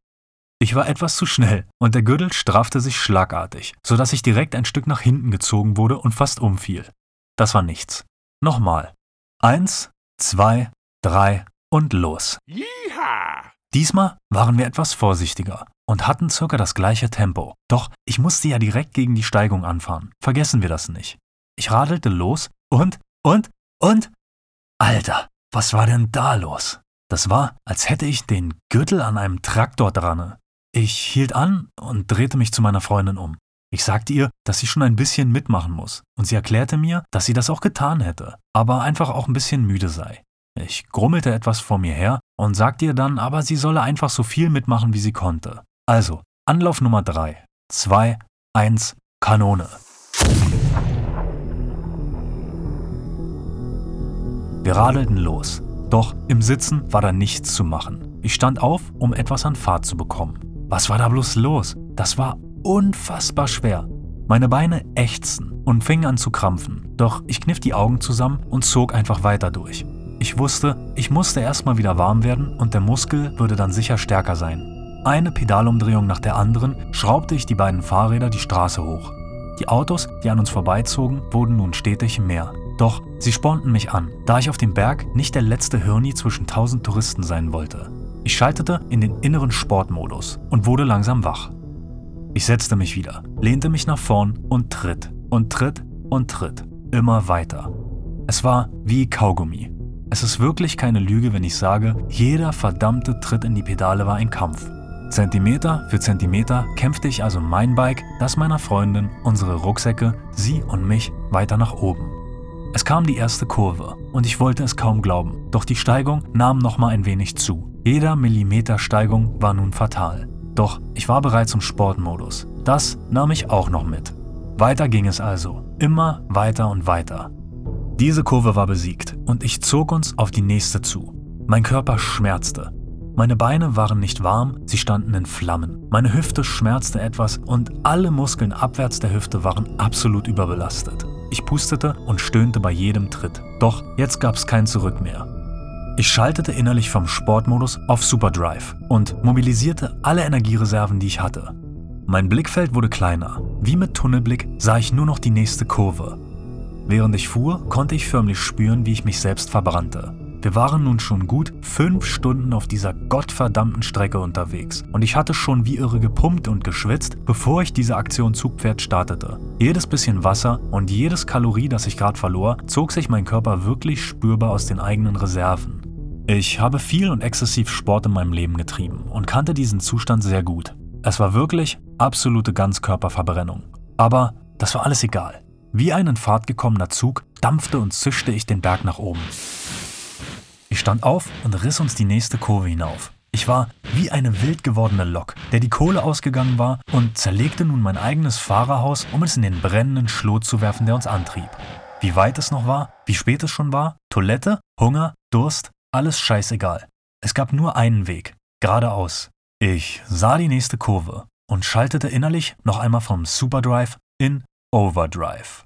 Ich 0.60 0.76
war 0.76 0.90
etwas 0.90 1.16
zu 1.16 1.26
schnell 1.26 1.66
und 1.80 1.96
der 1.96 2.02
Gürtel 2.02 2.34
straffte 2.34 2.82
sich 2.82 2.98
schlagartig, 2.98 3.74
sodass 3.86 4.14
ich 4.14 4.22
direkt 4.22 4.56
ein 4.56 4.66
Stück 4.66 4.88
nach 4.88 5.00
hinten 5.00 5.32
gezogen 5.32 5.78
wurde 5.78 6.00
und 6.00 6.12
fast 6.12 6.40
umfiel. 6.42 6.90
Das 7.38 7.54
war 7.54 7.62
nichts. 7.62 8.06
Nochmal. 8.44 8.94
Eins, 9.42 9.90
zwei, 10.20 10.70
drei 11.02 11.46
und 11.72 11.94
los. 11.94 12.40
Yeehaw! 12.48 12.85
Diesmal 13.76 14.18
waren 14.30 14.58
wir 14.58 14.66
etwas 14.66 14.94
vorsichtiger 14.94 15.68
und 15.86 16.08
hatten 16.08 16.30
circa 16.30 16.56
das 16.56 16.76
gleiche 16.76 17.10
Tempo. 17.10 17.56
Doch 17.70 17.90
ich 18.06 18.20
musste 18.20 18.48
ja 18.48 18.58
direkt 18.58 18.94
gegen 18.94 19.16
die 19.16 19.24
Steigung 19.24 19.66
anfahren. 19.66 20.14
Vergessen 20.24 20.62
wir 20.62 20.70
das 20.70 20.88
nicht. 20.88 21.18
Ich 21.58 21.72
radelte 21.72 22.08
los 22.08 22.50
und, 22.72 23.00
und, 23.22 23.50
und. 23.82 24.14
Alter, 24.80 25.28
was 25.52 25.74
war 25.74 25.88
denn 25.88 26.10
da 26.10 26.36
los? 26.36 26.80
Das 27.10 27.30
war, 27.30 27.58
als 27.68 27.90
hätte 27.90 28.06
ich 28.06 28.26
den 28.26 28.54
Gürtel 28.72 29.02
an 29.02 29.18
einem 29.18 29.42
Traktor 29.42 29.92
dran. 29.92 30.38
Ich 30.74 30.98
hielt 30.98 31.36
an 31.36 31.68
und 31.78 32.10
drehte 32.10 32.38
mich 32.38 32.54
zu 32.54 32.62
meiner 32.62 32.80
Freundin 32.80 33.18
um. 33.18 33.36
Ich 33.74 33.84
sagte 33.84 34.14
ihr, 34.14 34.32
dass 34.46 34.60
sie 34.60 34.68
schon 34.68 34.84
ein 34.84 34.96
bisschen 34.96 35.34
mitmachen 35.34 35.74
muss, 35.74 36.02
und 36.18 36.24
sie 36.24 36.36
erklärte 36.36 36.78
mir, 36.78 37.04
dass 37.12 37.26
sie 37.26 37.34
das 37.34 37.50
auch 37.50 37.60
getan 37.60 38.00
hätte, 38.00 38.38
aber 38.54 38.82
einfach 38.84 39.10
auch 39.10 39.28
ein 39.28 39.34
bisschen 39.34 39.66
müde 39.66 39.90
sei. 39.90 40.24
Ich 40.58 40.88
grummelte 40.88 41.34
etwas 41.34 41.60
vor 41.60 41.78
mir 41.78 41.94
her 41.94 42.20
und 42.38 42.56
sagte 42.56 42.86
ihr 42.86 42.94
dann, 42.94 43.20
aber 43.20 43.42
sie 43.42 43.58
solle 43.58 43.82
einfach 43.82 44.10
so 44.10 44.24
viel 44.24 44.50
mitmachen, 44.50 44.94
wie 44.94 45.00
sie 45.00 45.12
konnte. 45.12 45.64
Also, 45.86 46.22
Anlauf 46.48 46.80
Nummer 46.80 47.02
3, 47.02 47.44
2, 47.74 48.18
1, 48.54 48.96
Kanone. 49.20 49.68
Wir 54.64 54.76
radelten 54.76 55.18
los, 55.18 55.62
doch 55.90 56.16
im 56.30 56.42
Sitzen 56.42 56.92
war 56.92 57.02
da 57.02 57.12
nichts 57.12 57.54
zu 57.54 57.66
machen. 57.66 58.20
Ich 58.22 58.34
stand 58.34 58.64
auf, 58.64 58.82
um 58.98 59.14
etwas 59.14 59.46
an 59.46 59.56
Fahrt 59.56 59.86
zu 59.86 59.98
bekommen. 59.98 60.40
Was 60.70 60.90
war 60.90 60.98
da 60.98 61.10
bloß 61.10 61.36
los? 61.36 61.76
Das 61.96 62.18
war 62.18 62.38
unfassbar 62.64 63.50
schwer. 63.50 63.90
Meine 64.28 64.48
Beine 64.48 64.86
ächzten 64.96 65.52
und 65.66 65.84
fingen 65.84 66.06
an 66.06 66.18
zu 66.18 66.32
krampfen, 66.32 66.94
doch 66.96 67.24
ich 67.28 67.42
kniff 67.42 67.60
die 67.60 67.74
Augen 67.74 68.00
zusammen 68.00 68.40
und 68.50 68.64
zog 68.64 68.96
einfach 68.96 69.22
weiter 69.24 69.52
durch. 69.52 69.86
Ich 70.20 70.38
wusste, 70.38 70.76
ich 70.96 71.12
musste 71.12 71.42
erstmal 71.42 71.78
wieder 71.78 71.98
warm 71.98 72.24
werden 72.24 72.58
und 72.58 72.74
der 72.74 72.82
Muskel 72.82 73.38
würde 73.38 73.56
dann 73.56 73.72
sicher 73.72 73.98
stärker 73.98 74.36
sein. 74.36 75.02
Eine 75.04 75.32
Pedalumdrehung 75.32 76.08
nach 76.08 76.20
der 76.20 76.36
anderen 76.36 76.76
schraubte 76.92 77.36
ich 77.36 77.46
die 77.46 77.56
beiden 77.56 77.82
Fahrräder 77.82 78.30
die 78.30 78.40
Straße 78.40 78.84
hoch. 78.84 79.12
Die 79.60 79.68
Autos, 79.68 80.08
die 80.24 80.30
an 80.30 80.40
uns 80.40 80.50
vorbeizogen, 80.50 81.22
wurden 81.32 81.58
nun 81.58 81.74
stetig 81.74 82.20
mehr. 82.20 82.54
Doch 82.78 83.04
sie 83.20 83.32
spornten 83.32 83.72
mich 83.72 83.92
an, 83.92 84.10
da 84.26 84.40
ich 84.40 84.50
auf 84.50 84.58
dem 84.58 84.74
Berg 84.74 85.16
nicht 85.16 85.36
der 85.36 85.42
letzte 85.42 85.82
Hirni 85.82 86.14
zwischen 86.14 86.48
tausend 86.48 86.84
Touristen 86.84 87.24
sein 87.24 87.54
wollte. 87.54 87.90
Ich 88.24 88.36
schaltete 88.36 88.82
in 88.90 89.02
den 89.02 89.20
inneren 89.20 89.52
Sportmodus 89.52 90.40
und 90.50 90.66
wurde 90.66 90.84
langsam 90.84 91.24
wach. 91.24 91.52
Ich 92.34 92.46
setzte 92.46 92.76
mich 92.76 92.96
wieder, 92.96 93.24
lehnte 93.40 93.70
mich 93.70 93.88
nach 93.88 94.00
vorn 94.00 94.40
und 94.50 94.74
tritt 94.74 95.14
und 95.30 95.52
tritt 95.54 95.84
und 96.10 96.30
tritt, 96.32 96.66
immer 96.92 97.28
weiter. 97.28 97.72
Es 98.28 98.44
war 98.44 98.70
wie 98.84 99.08
Kaugummi. 99.10 99.75
Es 100.16 100.24
ist 100.24 100.40
wirklich 100.40 100.78
keine 100.78 101.00
Lüge, 101.00 101.34
wenn 101.34 101.44
ich 101.44 101.58
sage, 101.58 101.94
jeder 102.08 102.54
verdammte 102.54 103.20
Tritt 103.20 103.44
in 103.44 103.54
die 103.54 103.64
Pedale 103.64 104.08
war 104.08 104.16
ein 104.16 104.30
Kampf. 104.30 104.66
Zentimeter 105.10 105.86
für 105.90 106.00
Zentimeter 106.00 106.66
kämpfte 106.78 107.10
ich 107.10 107.22
also 107.22 107.42
mein 107.42 107.76
Bike, 107.76 108.02
das 108.18 108.38
meiner 108.38 108.58
Freundin, 108.58 109.10
unsere 109.26 109.56
Rucksäcke, 109.56 110.14
sie 110.32 110.64
und 110.64 110.88
mich 110.88 111.12
weiter 111.32 111.58
nach 111.58 111.74
oben. 111.74 112.10
Es 112.74 112.86
kam 112.86 113.06
die 113.06 113.18
erste 113.18 113.46
Kurve 113.46 113.98
und 114.14 114.26
ich 114.26 114.40
wollte 114.40 114.64
es 114.64 114.78
kaum 114.78 115.02
glauben, 115.02 115.52
doch 115.52 115.66
die 115.66 115.76
Steigung 115.76 116.24
nahm 116.32 116.60
nochmal 116.60 116.94
ein 116.94 117.06
wenig 117.06 117.36
zu. 117.36 117.74
Jeder 117.84 118.16
Millimeter 118.16 118.80
Steigung 118.80 119.42
war 119.42 119.54
nun 119.54 119.74
fatal. 119.74 120.30
Doch 120.54 120.80
ich 120.94 121.10
war 121.10 121.20
bereits 121.20 121.54
im 121.54 121.60
Sportmodus. 121.60 122.48
Das 122.64 122.98
nahm 123.10 123.32
ich 123.32 123.50
auch 123.50 123.70
noch 123.70 123.84
mit. 123.84 124.14
Weiter 124.58 124.88
ging 124.88 125.08
es 125.08 125.20
also, 125.20 125.76
immer 125.78 126.24
weiter 126.30 126.70
und 126.70 126.88
weiter. 126.88 127.32
Diese 128.00 128.24
Kurve 128.24 128.56
war 128.56 128.68
besiegt 128.68 129.16
und 129.26 129.44
ich 129.44 129.62
zog 129.62 129.92
uns 129.92 130.18
auf 130.18 130.32
die 130.32 130.42
nächste 130.42 130.82
zu. 130.82 131.14
Mein 131.48 131.64
Körper 131.64 131.98
schmerzte, 131.98 132.72
meine 133.18 133.38
Beine 133.38 133.78
waren 133.78 134.00
nicht 134.00 134.24
warm, 134.24 134.58
sie 134.66 134.78
standen 134.78 135.14
in 135.14 135.26
Flammen. 135.26 135.88
Meine 135.90 136.14
Hüfte 136.14 136.44
schmerzte 136.44 137.00
etwas 137.00 137.38
und 137.38 137.72
alle 137.84 138.12
Muskeln 138.12 138.52
abwärts 138.52 139.00
der 139.00 139.14
Hüfte 139.14 139.46
waren 139.46 139.80
absolut 139.80 140.28
überbelastet. 140.28 141.06
Ich 141.32 141.46
pustete 141.46 141.96
und 142.08 142.20
stöhnte 142.20 142.60
bei 142.60 142.72
jedem 142.72 143.10
Tritt. 143.10 143.42
Doch 143.62 143.84
jetzt 143.98 144.20
gab 144.20 144.36
es 144.36 144.46
kein 144.46 144.68
Zurück 144.68 145.00
mehr. 145.00 145.26
Ich 145.98 146.10
schaltete 146.10 146.52
innerlich 146.52 146.90
vom 146.90 147.08
Sportmodus 147.08 147.80
auf 147.88 148.04
Superdrive 148.04 148.76
und 148.90 149.24
mobilisierte 149.24 149.98
alle 150.04 150.26
Energiereserven, 150.26 151.00
die 151.00 151.08
ich 151.08 151.22
hatte. 151.22 151.56
Mein 152.06 152.28
Blickfeld 152.28 152.76
wurde 152.76 152.90
kleiner. 152.90 153.40
Wie 153.62 153.78
mit 153.78 153.94
Tunnelblick 153.94 154.50
sah 154.58 154.78
ich 154.78 154.92
nur 154.92 155.06
noch 155.06 155.20
die 155.20 155.32
nächste 155.32 155.64
Kurve. 155.64 156.20
Während 156.88 157.16
ich 157.16 157.28
fuhr, 157.28 157.68
konnte 157.68 157.96
ich 157.96 158.08
förmlich 158.08 158.38
spüren, 158.38 158.86
wie 158.86 158.92
ich 158.92 159.06
mich 159.06 159.20
selbst 159.20 159.50
verbrannte. 159.50 160.14
Wir 160.46 160.54
waren 160.54 160.84
nun 160.84 161.00
schon 161.00 161.26
gut 161.26 161.52
fünf 161.62 162.06
Stunden 162.06 162.54
auf 162.54 162.68
dieser 162.68 162.94
gottverdammten 162.94 163.82
Strecke 163.82 164.20
unterwegs 164.20 164.84
und 164.92 165.02
ich 165.02 165.16
hatte 165.16 165.34
schon 165.34 165.66
wie 165.66 165.78
irre 165.78 166.00
gepumpt 166.00 166.48
und 166.48 166.64
geschwitzt, 166.64 167.18
bevor 167.26 167.64
ich 167.64 167.74
diese 167.74 167.96
Aktion 167.96 168.36
Zugpferd 168.36 168.80
startete. 168.80 169.40
Jedes 169.60 169.88
bisschen 169.88 170.24
Wasser 170.24 170.60
und 170.70 170.92
jedes 170.92 171.26
Kalorie, 171.26 171.68
das 171.68 171.88
ich 171.88 171.98
gerade 171.98 172.20
verlor, 172.20 172.58
zog 172.68 172.92
sich 172.92 173.10
mein 173.10 173.26
Körper 173.26 173.66
wirklich 173.66 174.04
spürbar 174.04 174.52
aus 174.52 174.68
den 174.68 174.80
eigenen 174.80 175.16
Reserven. 175.16 175.82
Ich 176.28 176.60
habe 176.60 176.78
viel 176.78 177.10
und 177.10 177.22
exzessiv 177.22 177.70
Sport 177.70 178.06
in 178.06 178.12
meinem 178.12 178.32
Leben 178.32 178.58
getrieben 178.58 179.06
und 179.10 179.26
kannte 179.26 179.56
diesen 179.56 179.80
Zustand 179.80 180.22
sehr 180.22 180.44
gut. 180.44 180.76
Es 181.02 181.20
war 181.20 181.34
wirklich 181.34 181.80
absolute 181.98 182.54
Ganzkörperverbrennung. 182.54 183.64
Aber 183.98 184.34
das 184.60 184.76
war 184.76 184.86
alles 184.86 185.04
egal. 185.04 185.45
Wie 185.78 185.92
ein 185.92 186.08
in 186.08 186.16
Fahrt 186.16 186.48
gekommener 186.48 186.88
Zug 186.88 187.26
dampfte 187.42 187.80
und 187.80 187.92
zischte 187.92 188.32
ich 188.32 188.46
den 188.46 188.62
Berg 188.62 188.86
nach 188.86 188.98
oben. 188.98 189.20
Ich 190.70 190.80
stand 190.80 191.04
auf 191.04 191.28
und 191.44 191.66
riss 191.66 191.82
uns 191.82 191.96
die 191.96 192.06
nächste 192.06 192.38
Kurve 192.38 192.70
hinauf. 192.70 193.12
Ich 193.34 193.50
war 193.50 193.68
wie 193.94 194.10
eine 194.10 194.42
wild 194.42 194.64
gewordene 194.64 195.04
Lok, 195.04 195.36
der 195.52 195.60
die 195.60 195.68
Kohle 195.68 196.02
ausgegangen 196.02 196.58
war 196.58 196.80
und 196.94 197.18
zerlegte 197.18 197.66
nun 197.66 197.82
mein 197.82 197.98
eigenes 197.98 198.38
Fahrerhaus, 198.38 199.06
um 199.12 199.22
es 199.24 199.36
in 199.36 199.42
den 199.42 199.60
brennenden 199.60 200.08
Schlot 200.08 200.46
zu 200.46 200.62
werfen, 200.62 200.86
der 200.86 200.96
uns 200.96 201.08
antrieb. 201.08 201.50
wie 202.00 202.16
weit 202.16 202.38
es 202.38 202.52
noch 202.52 202.66
war, 202.66 202.94
wie 203.06 203.14
spät 203.14 203.44
es 203.44 203.52
schon 203.52 203.74
war, 203.74 203.98
Toilette, 204.10 204.62
Hunger, 204.80 205.14
Durst, 205.30 205.72
alles 205.92 206.22
scheißegal. 206.22 206.88
Es 207.22 207.34
gab 207.34 207.52
nur 207.52 207.76
einen 207.76 208.08
Weg, 208.08 208.34
geradeaus. 208.62 209.30
Ich 209.60 210.02
sah 210.08 210.38
die 210.38 210.48
nächste 210.48 210.78
Kurve 210.78 211.26
und 211.52 211.66
schaltete 211.66 212.08
innerlich 212.08 212.56
noch 212.64 212.80
einmal 212.80 213.02
vom 213.02 213.26
Superdrive 213.26 213.98
in 214.18 214.46
Overdrive. 214.72 215.64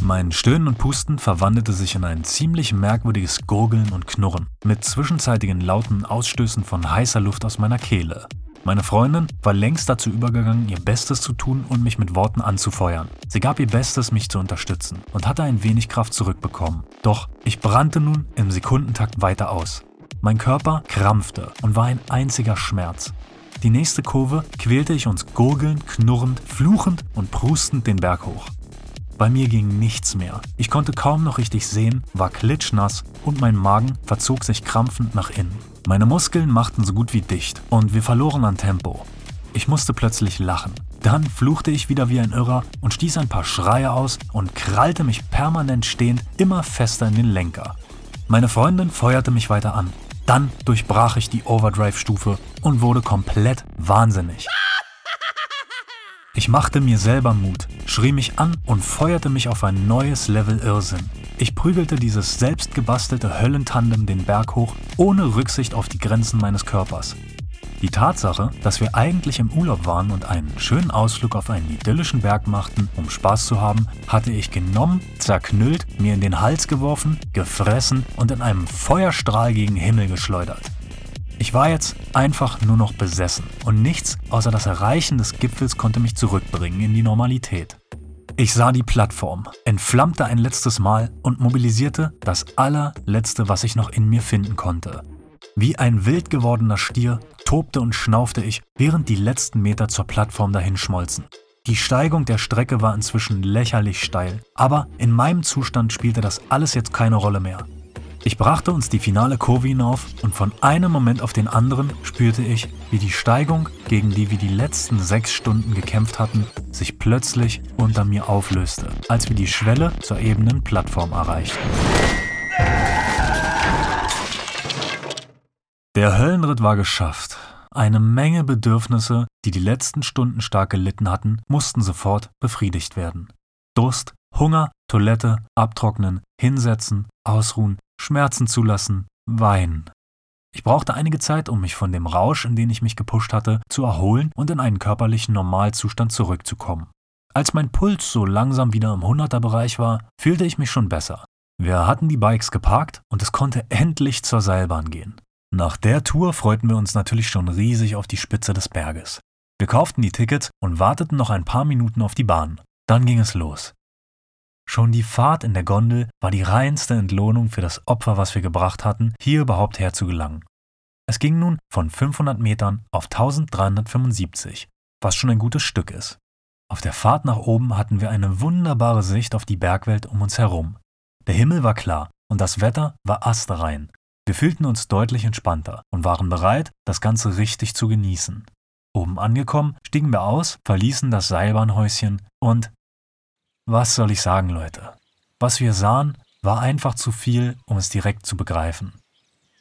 Mein 0.00 0.32
Stöhnen 0.32 0.68
und 0.68 0.78
Pusten 0.78 1.18
verwandelte 1.18 1.72
sich 1.72 1.94
in 1.94 2.04
ein 2.04 2.24
ziemlich 2.24 2.72
merkwürdiges 2.72 3.46
Gurgeln 3.46 3.90
und 3.92 4.06
Knurren 4.06 4.48
mit 4.64 4.84
zwischenzeitigen 4.84 5.60
lauten 5.60 6.04
Ausstößen 6.04 6.64
von 6.64 6.90
heißer 6.90 7.20
Luft 7.20 7.44
aus 7.44 7.58
meiner 7.58 7.78
Kehle. 7.78 8.26
Meine 8.64 8.82
Freundin 8.82 9.26
war 9.42 9.52
längst 9.52 9.88
dazu 9.88 10.10
übergegangen, 10.10 10.68
ihr 10.68 10.80
Bestes 10.80 11.20
zu 11.20 11.34
tun 11.34 11.64
und 11.68 11.82
mich 11.82 11.98
mit 11.98 12.14
Worten 12.14 12.40
anzufeuern. 12.40 13.08
Sie 13.28 13.40
gab 13.40 13.60
ihr 13.60 13.66
Bestes, 13.66 14.10
mich 14.10 14.28
zu 14.28 14.38
unterstützen 14.38 15.02
und 15.12 15.26
hatte 15.26 15.42
ein 15.42 15.62
wenig 15.62 15.88
Kraft 15.88 16.14
zurückbekommen. 16.14 16.84
Doch 17.02 17.28
ich 17.44 17.60
brannte 17.60 18.00
nun 18.00 18.26
im 18.34 18.50
Sekundentakt 18.50 19.20
weiter 19.20 19.50
aus. 19.50 19.84
Mein 20.24 20.38
Körper 20.38 20.82
krampfte 20.88 21.52
und 21.60 21.76
war 21.76 21.84
ein 21.84 22.00
einziger 22.08 22.56
Schmerz. 22.56 23.12
Die 23.62 23.68
nächste 23.68 24.00
Kurve 24.02 24.42
quälte 24.58 24.94
ich 24.94 25.06
uns 25.06 25.26
gurgelnd, 25.26 25.86
knurrend, 25.86 26.40
fluchend 26.40 27.04
und 27.14 27.30
prustend 27.30 27.86
den 27.86 27.96
Berg 27.96 28.24
hoch. 28.24 28.46
Bei 29.18 29.28
mir 29.28 29.48
ging 29.48 29.78
nichts 29.78 30.14
mehr. 30.14 30.40
Ich 30.56 30.70
konnte 30.70 30.92
kaum 30.92 31.24
noch 31.24 31.36
richtig 31.36 31.66
sehen, 31.66 32.04
war 32.14 32.30
klitschnass 32.30 33.04
und 33.26 33.42
mein 33.42 33.54
Magen 33.54 33.98
verzog 34.06 34.44
sich 34.44 34.64
krampfend 34.64 35.14
nach 35.14 35.28
innen. 35.28 35.58
Meine 35.86 36.06
Muskeln 36.06 36.48
machten 36.48 36.84
so 36.84 36.94
gut 36.94 37.12
wie 37.12 37.20
dicht 37.20 37.60
und 37.68 37.92
wir 37.92 38.02
verloren 38.02 38.46
an 38.46 38.56
Tempo. 38.56 39.04
Ich 39.52 39.68
musste 39.68 39.92
plötzlich 39.92 40.38
lachen. 40.38 40.72
Dann 41.02 41.24
fluchte 41.24 41.70
ich 41.70 41.90
wieder 41.90 42.08
wie 42.08 42.20
ein 42.20 42.32
Irrer 42.32 42.64
und 42.80 42.94
stieß 42.94 43.18
ein 43.18 43.28
paar 43.28 43.44
Schreie 43.44 43.92
aus 43.92 44.18
und 44.32 44.54
krallte 44.54 45.04
mich 45.04 45.28
permanent 45.28 45.84
stehend 45.84 46.24
immer 46.38 46.62
fester 46.62 47.08
in 47.08 47.14
den 47.14 47.30
Lenker. 47.30 47.76
Meine 48.26 48.48
Freundin 48.48 48.90
feuerte 48.90 49.30
mich 49.30 49.50
weiter 49.50 49.74
an. 49.74 49.92
Dann 50.26 50.50
durchbrach 50.64 51.16
ich 51.16 51.28
die 51.28 51.42
Overdrive-Stufe 51.44 52.38
und 52.62 52.80
wurde 52.80 53.02
komplett 53.02 53.64
wahnsinnig. 53.76 54.46
Ich 56.36 56.48
machte 56.48 56.80
mir 56.80 56.98
selber 56.98 57.32
Mut, 57.32 57.68
schrie 57.86 58.10
mich 58.10 58.38
an 58.40 58.56
und 58.66 58.84
feuerte 58.84 59.28
mich 59.28 59.48
auf 59.48 59.62
ein 59.62 59.86
neues 59.86 60.26
Level 60.26 60.58
Irrsinn. 60.58 61.08
Ich 61.38 61.54
prügelte 61.54 61.96
dieses 61.96 62.38
selbstgebastelte 62.38 63.40
Höllentandem 63.40 64.06
den 64.06 64.24
Berg 64.24 64.56
hoch, 64.56 64.74
ohne 64.96 65.36
Rücksicht 65.36 65.74
auf 65.74 65.88
die 65.88 65.98
Grenzen 65.98 66.40
meines 66.40 66.66
Körpers. 66.66 67.14
Die 67.84 67.90
Tatsache, 67.90 68.50
dass 68.62 68.80
wir 68.80 68.94
eigentlich 68.94 69.38
im 69.40 69.50
Urlaub 69.50 69.84
waren 69.84 70.10
und 70.10 70.24
einen 70.24 70.58
schönen 70.58 70.90
Ausflug 70.90 71.36
auf 71.36 71.50
einen 71.50 71.68
idyllischen 71.70 72.22
Berg 72.22 72.46
machten, 72.46 72.88
um 72.96 73.10
Spaß 73.10 73.44
zu 73.44 73.60
haben, 73.60 73.88
hatte 74.08 74.32
ich 74.32 74.50
genommen, 74.50 75.02
zerknüllt, 75.18 76.00
mir 76.00 76.14
in 76.14 76.22
den 76.22 76.40
Hals 76.40 76.66
geworfen, 76.66 77.18
gefressen 77.34 78.06
und 78.16 78.30
in 78.30 78.40
einem 78.40 78.66
Feuerstrahl 78.66 79.52
gegen 79.52 79.76
Himmel 79.76 80.08
geschleudert. 80.08 80.62
Ich 81.38 81.52
war 81.52 81.68
jetzt 81.68 81.94
einfach 82.14 82.62
nur 82.62 82.78
noch 82.78 82.94
besessen 82.94 83.44
und 83.66 83.82
nichts 83.82 84.16
außer 84.30 84.50
das 84.50 84.64
Erreichen 84.64 85.18
des 85.18 85.38
Gipfels 85.38 85.76
konnte 85.76 86.00
mich 86.00 86.16
zurückbringen 86.16 86.80
in 86.80 86.94
die 86.94 87.02
Normalität. 87.02 87.76
Ich 88.38 88.54
sah 88.54 88.72
die 88.72 88.82
Plattform, 88.82 89.44
entflammte 89.66 90.24
ein 90.24 90.38
letztes 90.38 90.78
Mal 90.78 91.10
und 91.20 91.38
mobilisierte 91.38 92.14
das 92.20 92.46
allerletzte, 92.56 93.50
was 93.50 93.62
ich 93.62 93.76
noch 93.76 93.90
in 93.90 94.08
mir 94.08 94.22
finden 94.22 94.56
konnte. 94.56 95.02
Wie 95.56 95.78
ein 95.78 96.04
wild 96.04 96.30
gewordener 96.30 96.76
Stier 96.76 97.20
tobte 97.44 97.80
und 97.80 97.94
schnaufte 97.94 98.42
ich, 98.42 98.62
während 98.76 99.08
die 99.08 99.14
letzten 99.14 99.60
Meter 99.62 99.86
zur 99.86 100.04
Plattform 100.04 100.52
dahinschmolzen. 100.52 101.26
Die 101.68 101.76
Steigung 101.76 102.24
der 102.24 102.38
Strecke 102.38 102.82
war 102.82 102.92
inzwischen 102.92 103.44
lächerlich 103.44 104.02
steil, 104.02 104.40
aber 104.56 104.88
in 104.98 105.12
meinem 105.12 105.44
Zustand 105.44 105.92
spielte 105.92 106.20
das 106.20 106.40
alles 106.48 106.74
jetzt 106.74 106.92
keine 106.92 107.16
Rolle 107.16 107.38
mehr. 107.38 107.66
Ich 108.24 108.36
brachte 108.36 108.72
uns 108.72 108.88
die 108.88 108.98
finale 108.98 109.38
Kurve 109.38 109.68
hinauf 109.68 110.06
und 110.22 110.34
von 110.34 110.50
einem 110.60 110.90
Moment 110.90 111.22
auf 111.22 111.32
den 111.32 111.46
anderen 111.46 111.92
spürte 112.02 112.42
ich, 112.42 112.68
wie 112.90 112.98
die 112.98 113.12
Steigung, 113.12 113.68
gegen 113.86 114.10
die 114.10 114.32
wir 114.32 114.38
die 114.38 114.48
letzten 114.48 114.98
sechs 114.98 115.32
Stunden 115.32 115.74
gekämpft 115.74 116.18
hatten, 116.18 116.48
sich 116.72 116.98
plötzlich 116.98 117.62
unter 117.76 118.04
mir 118.04 118.28
auflöste, 118.28 118.88
als 119.08 119.28
wir 119.28 119.36
die 119.36 119.46
Schwelle 119.46 119.92
zur 120.00 120.18
ebenen 120.18 120.64
Plattform 120.64 121.12
erreichten. 121.12 121.58
Der 125.96 126.18
Höllenritt 126.18 126.60
war 126.60 126.74
geschafft. 126.74 127.38
Eine 127.70 128.00
Menge 128.00 128.42
Bedürfnisse, 128.42 129.28
die 129.44 129.52
die 129.52 129.60
letzten 129.60 130.02
Stunden 130.02 130.40
stark 130.40 130.70
gelitten 130.70 131.08
hatten, 131.08 131.40
mussten 131.46 131.82
sofort 131.82 132.30
befriedigt 132.40 132.96
werden. 132.96 133.32
Durst, 133.76 134.12
Hunger, 134.36 134.72
Toilette, 134.90 135.46
abtrocknen, 135.56 136.20
hinsetzen, 136.40 137.06
ausruhen, 137.24 137.78
Schmerzen 138.00 138.48
zulassen, 138.48 139.06
weinen. 139.30 139.88
Ich 140.52 140.64
brauchte 140.64 140.94
einige 140.94 141.20
Zeit, 141.20 141.48
um 141.48 141.60
mich 141.60 141.76
von 141.76 141.92
dem 141.92 142.08
Rausch, 142.08 142.44
in 142.44 142.56
den 142.56 142.70
ich 142.70 142.82
mich 142.82 142.96
gepusht 142.96 143.32
hatte, 143.32 143.60
zu 143.68 143.84
erholen 143.84 144.32
und 144.34 144.50
in 144.50 144.58
einen 144.58 144.80
körperlichen 144.80 145.34
Normalzustand 145.34 146.10
zurückzukommen. 146.10 146.90
Als 147.34 147.54
mein 147.54 147.70
Puls 147.70 148.10
so 148.10 148.26
langsam 148.26 148.72
wieder 148.72 148.92
im 148.94 149.02
100er-Bereich 149.02 149.78
war, 149.78 150.00
fühlte 150.20 150.44
ich 150.44 150.58
mich 150.58 150.72
schon 150.72 150.88
besser. 150.88 151.24
Wir 151.56 151.86
hatten 151.86 152.08
die 152.08 152.16
Bikes 152.16 152.50
geparkt 152.50 153.02
und 153.12 153.22
es 153.22 153.30
konnte 153.30 153.66
endlich 153.68 154.24
zur 154.24 154.40
Seilbahn 154.40 154.90
gehen. 154.90 155.20
Nach 155.52 155.76
der 155.76 156.04
Tour 156.04 156.32
freuten 156.32 156.68
wir 156.68 156.76
uns 156.76 156.94
natürlich 156.94 157.28
schon 157.28 157.48
riesig 157.48 157.96
auf 157.96 158.06
die 158.06 158.16
Spitze 158.16 158.52
des 158.52 158.68
Berges. 158.68 159.20
Wir 159.58 159.66
kauften 159.66 160.02
die 160.02 160.12
Tickets 160.12 160.50
und 160.60 160.78
warteten 160.78 161.16
noch 161.16 161.30
ein 161.30 161.44
paar 161.44 161.64
Minuten 161.64 162.02
auf 162.02 162.14
die 162.14 162.24
Bahn. 162.24 162.60
Dann 162.88 163.06
ging 163.06 163.20
es 163.20 163.34
los. 163.34 163.72
Schon 164.68 164.92
die 164.92 165.02
Fahrt 165.02 165.44
in 165.44 165.54
der 165.54 165.62
Gondel 165.62 166.08
war 166.20 166.30
die 166.30 166.42
reinste 166.42 166.94
Entlohnung 166.94 167.50
für 167.50 167.60
das 167.60 167.86
Opfer, 167.86 168.16
was 168.16 168.34
wir 168.34 168.42
gebracht 168.42 168.84
hatten, 168.84 169.14
hier 169.20 169.42
überhaupt 169.42 169.78
herzugelangen. 169.78 170.44
Es 171.06 171.18
ging 171.18 171.38
nun 171.38 171.58
von 171.70 171.90
500 171.90 172.38
Metern 172.38 172.84
auf 172.90 173.04
1375, 173.04 174.68
was 175.02 175.14
schon 175.14 175.30
ein 175.30 175.38
gutes 175.38 175.62
Stück 175.62 175.90
ist. 175.90 176.18
Auf 176.70 176.80
der 176.80 176.94
Fahrt 176.94 177.26
nach 177.26 177.36
oben 177.36 177.76
hatten 177.76 178.00
wir 178.00 178.10
eine 178.10 178.40
wunderbare 178.40 179.02
Sicht 179.02 179.34
auf 179.34 179.44
die 179.44 179.58
Bergwelt 179.58 180.06
um 180.06 180.22
uns 180.22 180.38
herum. 180.38 180.78
Der 181.26 181.34
Himmel 181.34 181.62
war 181.62 181.74
klar 181.74 182.10
und 182.30 182.40
das 182.40 182.60
Wetter 182.60 182.96
war 183.06 183.26
astrein. 183.26 183.92
Wir 184.26 184.34
fühlten 184.34 184.64
uns 184.64 184.88
deutlich 184.88 185.24
entspannter 185.24 185.82
und 185.90 186.04
waren 186.04 186.28
bereit, 186.28 186.72
das 186.84 187.00
Ganze 187.00 187.36
richtig 187.36 187.74
zu 187.74 187.88
genießen. 187.88 188.44
Oben 188.94 189.18
angekommen, 189.18 189.76
stiegen 189.86 190.12
wir 190.12 190.22
aus, 190.22 190.58
verließen 190.64 191.10
das 191.10 191.28
Seilbahnhäuschen 191.28 192.22
und 192.40 192.70
was 193.66 193.94
soll 193.94 194.10
ich 194.10 194.20
sagen, 194.20 194.50
Leute? 194.50 194.92
Was 195.40 195.60
wir 195.60 195.72
sahen, 195.72 196.16
war 196.42 196.60
einfach 196.60 196.94
zu 196.94 197.12
viel, 197.12 197.56
um 197.66 197.76
es 197.76 197.88
direkt 197.88 198.26
zu 198.26 198.36
begreifen. 198.36 198.92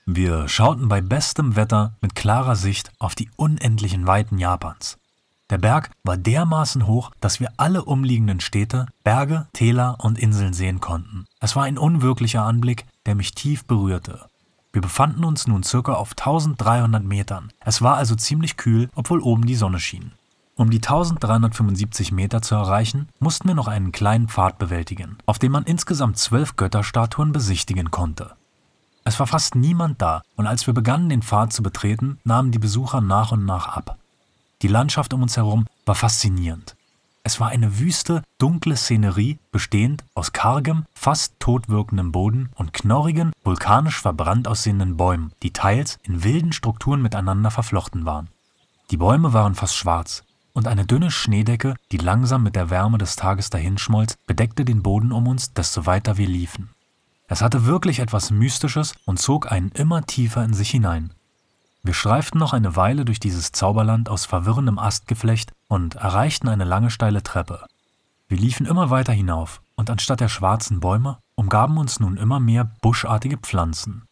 Wir 0.06 0.50
schauten 0.50 0.90
bei 0.90 1.02
bestem 1.02 1.56
Wetter 1.56 1.96
mit 2.02 2.14
klarer 2.14 2.58
Sicht 2.58 2.92
auf 3.00 3.16
die 3.16 3.30
unendlichen 3.38 4.06
Weiten 4.06 4.38
Japans. 4.38 4.98
Der 5.50 5.58
Berg 5.58 5.92
war 6.04 6.18
dermaßen 6.18 6.88
hoch, 6.88 7.12
dass 7.22 7.40
wir 7.40 7.54
alle 7.58 7.86
umliegenden 7.86 8.40
Städte, 8.40 8.88
Berge, 9.04 9.48
Täler 9.54 9.98
und 10.00 10.20
Inseln 10.20 10.54
sehen 10.54 10.80
konnten. 10.80 11.26
Es 11.40 11.56
war 11.56 11.64
ein 11.64 11.78
unwirklicher 11.78 12.44
Anblick, 12.44 12.86
der 13.06 13.16
mich 13.16 13.34
tief 13.34 13.66
berührte. 13.66 14.28
Wir 14.74 14.82
befanden 14.82 15.24
uns 15.24 15.46
nun 15.46 15.62
circa 15.62 15.94
auf 15.94 16.14
1300 16.18 17.04
Metern. 17.04 17.54
Es 17.60 17.84
war 17.84 17.96
also 17.96 18.16
ziemlich 18.16 18.58
kühl, 18.58 18.90
obwohl 18.96 19.22
oben 19.22 19.46
die 19.46 19.56
Sonne 19.56 19.80
schien. 19.80 20.14
Um 20.56 20.72
die 20.72 20.78
1375 20.78 22.12
Meter 22.12 22.42
zu 22.42 22.56
erreichen, 22.56 23.08
mussten 23.20 23.48
wir 23.48 23.56
noch 23.56 23.68
einen 23.68 23.92
kleinen 23.92 24.28
Pfad 24.28 24.58
bewältigen, 24.58 25.18
auf 25.28 25.38
dem 25.38 25.52
man 25.52 25.64
insgesamt 25.64 26.18
zwölf 26.18 26.56
Götterstatuen 26.56 27.32
besichtigen 27.32 27.92
konnte. 27.92 28.34
Es 29.04 29.20
war 29.20 29.28
fast 29.28 29.54
niemand 29.54 30.02
da, 30.02 30.24
und 30.36 30.48
als 30.48 30.66
wir 30.66 30.74
begannen, 30.74 31.10
den 31.10 31.22
Pfad 31.22 31.54
zu 31.54 31.62
betreten, 31.62 32.20
nahmen 32.24 32.52
die 32.52 32.60
Besucher 32.60 33.00
nach 33.02 33.32
und 33.32 33.46
nach 33.46 33.68
ab. 33.68 33.98
Die 34.64 34.68
Landschaft 34.68 35.14
um 35.14 35.22
uns 35.22 35.38
herum 35.38 35.66
war 35.86 35.96
faszinierend. 35.96 36.76
Es 37.26 37.40
war 37.40 37.50
eine 37.50 37.80
wüste, 37.80 38.22
dunkle 38.38 38.76
Szenerie, 38.76 39.40
bestehend 39.52 40.04
aus 40.14 40.34
kargem, 40.34 40.84
fast 40.94 41.40
totwirkendem 41.40 42.12
Boden 42.12 42.50
und 42.56 42.74
knorrigen, 42.74 43.32
vulkanisch 43.46 44.02
verbrannt 44.02 44.46
aussehenden 44.46 44.98
Bäumen, 44.98 45.32
die 45.42 45.54
teils 45.54 46.00
in 46.04 46.26
wilden 46.26 46.52
Strukturen 46.52 47.02
miteinander 47.02 47.50
verflochten 47.50 48.06
waren. 48.06 48.30
Die 48.92 48.98
Bäume 48.98 49.32
waren 49.32 49.56
fast 49.56 49.78
schwarz, 49.78 50.26
und 50.52 50.68
eine 50.68 50.86
dünne 50.86 51.12
Schneedecke, 51.12 51.76
die 51.94 51.98
langsam 51.98 52.44
mit 52.44 52.58
der 52.58 52.70
Wärme 52.70 52.98
des 52.98 53.16
Tages 53.16 53.50
dahinschmolz, 53.50 54.18
bedeckte 54.28 54.66
den 54.66 54.84
Boden 54.84 55.14
um 55.14 55.26
uns, 55.28 55.54
desto 55.54 55.86
weiter 55.86 56.18
wir 56.18 56.28
liefen. 56.28 56.72
Es 57.30 57.42
hatte 57.42 57.66
wirklich 57.66 58.00
etwas 58.00 58.32
Mystisches 58.32 58.96
und 59.06 59.18
zog 59.18 59.50
einen 59.50 59.70
immer 59.70 60.06
tiefer 60.06 60.44
in 60.44 60.54
sich 60.54 60.72
hinein. 60.72 61.14
Wir 61.86 61.94
streiften 61.94 62.40
noch 62.40 62.54
eine 62.54 62.78
Weile 62.78 63.04
durch 63.04 63.20
dieses 63.20 63.52
Zauberland 63.52 64.08
aus 64.08 64.24
verwirrendem 64.26 64.80
Astgeflecht 64.80 65.52
und 65.68 65.96
erreichten 65.96 66.48
eine 66.48 66.64
lange 66.64 66.90
steile 66.90 67.24
Treppe. 67.24 67.66
Wir 68.30 68.38
liefen 68.38 68.66
immer 68.66 68.90
weiter 68.90 69.12
hinauf, 69.12 69.62
und 69.76 69.90
anstatt 69.90 70.22
der 70.22 70.30
schwarzen 70.30 70.80
Bäume 70.80 71.18
umgaben 71.36 71.78
uns 71.78 72.00
nun 72.00 72.16
immer 72.16 72.40
mehr 72.40 72.72
buschartige 72.82 73.38
Pflanzen. 73.38 74.04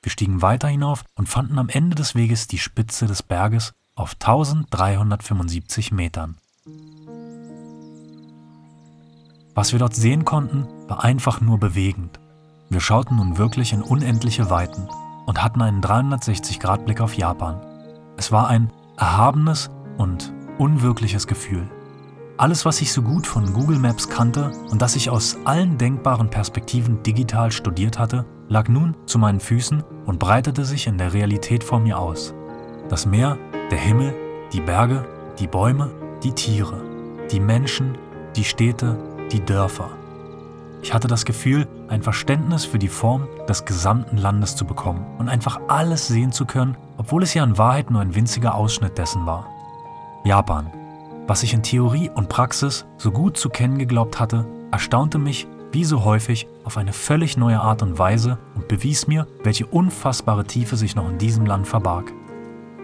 Wir 0.00 0.12
stiegen 0.12 0.42
weiter 0.42 0.68
hinauf 0.68 1.04
und 1.16 1.28
fanden 1.28 1.58
am 1.58 1.68
Ende 1.68 1.96
des 1.96 2.14
Weges 2.14 2.46
die 2.46 2.58
Spitze 2.58 3.08
des 3.08 3.24
Berges 3.24 3.74
auf 3.96 4.12
1375 4.12 5.90
Metern. 5.90 6.36
Was 9.56 9.72
wir 9.72 9.80
dort 9.80 9.96
sehen 9.96 10.24
konnten, 10.24 10.68
war 10.86 11.02
einfach 11.02 11.40
nur 11.40 11.58
bewegend. 11.58 12.20
Wir 12.70 12.80
schauten 12.80 13.16
nun 13.16 13.38
wirklich 13.38 13.72
in 13.72 13.82
unendliche 13.82 14.50
Weiten 14.50 14.88
und 15.28 15.44
hatten 15.44 15.60
einen 15.60 15.82
360-Grad-Blick 15.82 17.02
auf 17.02 17.12
Japan. 17.12 17.60
Es 18.16 18.32
war 18.32 18.48
ein 18.48 18.72
erhabenes 18.96 19.68
und 19.98 20.32
unwirkliches 20.56 21.26
Gefühl. 21.26 21.68
Alles, 22.38 22.64
was 22.64 22.80
ich 22.80 22.94
so 22.94 23.02
gut 23.02 23.26
von 23.26 23.52
Google 23.52 23.78
Maps 23.78 24.08
kannte 24.08 24.50
und 24.70 24.80
das 24.80 24.96
ich 24.96 25.10
aus 25.10 25.36
allen 25.44 25.76
denkbaren 25.76 26.30
Perspektiven 26.30 27.02
digital 27.02 27.52
studiert 27.52 27.98
hatte, 27.98 28.24
lag 28.48 28.68
nun 28.68 28.96
zu 29.04 29.18
meinen 29.18 29.38
Füßen 29.38 29.84
und 30.06 30.18
breitete 30.18 30.64
sich 30.64 30.86
in 30.86 30.96
der 30.96 31.12
Realität 31.12 31.62
vor 31.62 31.78
mir 31.78 31.98
aus. 31.98 32.32
Das 32.88 33.04
Meer, 33.04 33.36
der 33.70 33.78
Himmel, 33.78 34.14
die 34.54 34.62
Berge, 34.62 35.04
die 35.38 35.46
Bäume, 35.46 35.90
die 36.22 36.32
Tiere, 36.32 36.80
die 37.30 37.40
Menschen, 37.40 37.98
die 38.34 38.44
Städte, 38.44 38.96
die 39.30 39.44
Dörfer. 39.44 39.90
Ich 40.82 40.94
hatte 40.94 41.08
das 41.08 41.24
Gefühl, 41.24 41.66
ein 41.88 42.02
Verständnis 42.02 42.64
für 42.64 42.78
die 42.78 42.88
Form 42.88 43.26
des 43.48 43.64
gesamten 43.64 44.16
Landes 44.16 44.56
zu 44.56 44.64
bekommen 44.64 45.04
und 45.18 45.28
einfach 45.28 45.60
alles 45.68 46.06
sehen 46.06 46.32
zu 46.32 46.46
können, 46.46 46.76
obwohl 46.96 47.22
es 47.22 47.34
ja 47.34 47.42
in 47.44 47.58
Wahrheit 47.58 47.90
nur 47.90 48.00
ein 48.00 48.14
winziger 48.14 48.54
Ausschnitt 48.54 48.96
dessen 48.96 49.26
war. 49.26 49.46
Japan, 50.24 50.70
was 51.26 51.42
ich 51.42 51.52
in 51.52 51.62
Theorie 51.62 52.10
und 52.14 52.28
Praxis 52.28 52.86
so 52.96 53.10
gut 53.10 53.36
zu 53.36 53.50
kennen 53.50 53.78
geglaubt 53.78 54.20
hatte, 54.20 54.46
erstaunte 54.70 55.18
mich, 55.18 55.46
wie 55.72 55.84
so 55.84 56.04
häufig, 56.04 56.46
auf 56.64 56.78
eine 56.78 56.92
völlig 56.92 57.36
neue 57.36 57.60
Art 57.60 57.82
und 57.82 57.98
Weise 57.98 58.38
und 58.54 58.68
bewies 58.68 59.06
mir, 59.06 59.26
welche 59.42 59.66
unfassbare 59.66 60.44
Tiefe 60.44 60.76
sich 60.76 60.96
noch 60.96 61.08
in 61.08 61.18
diesem 61.18 61.44
Land 61.44 61.66
verbarg. 61.66 62.12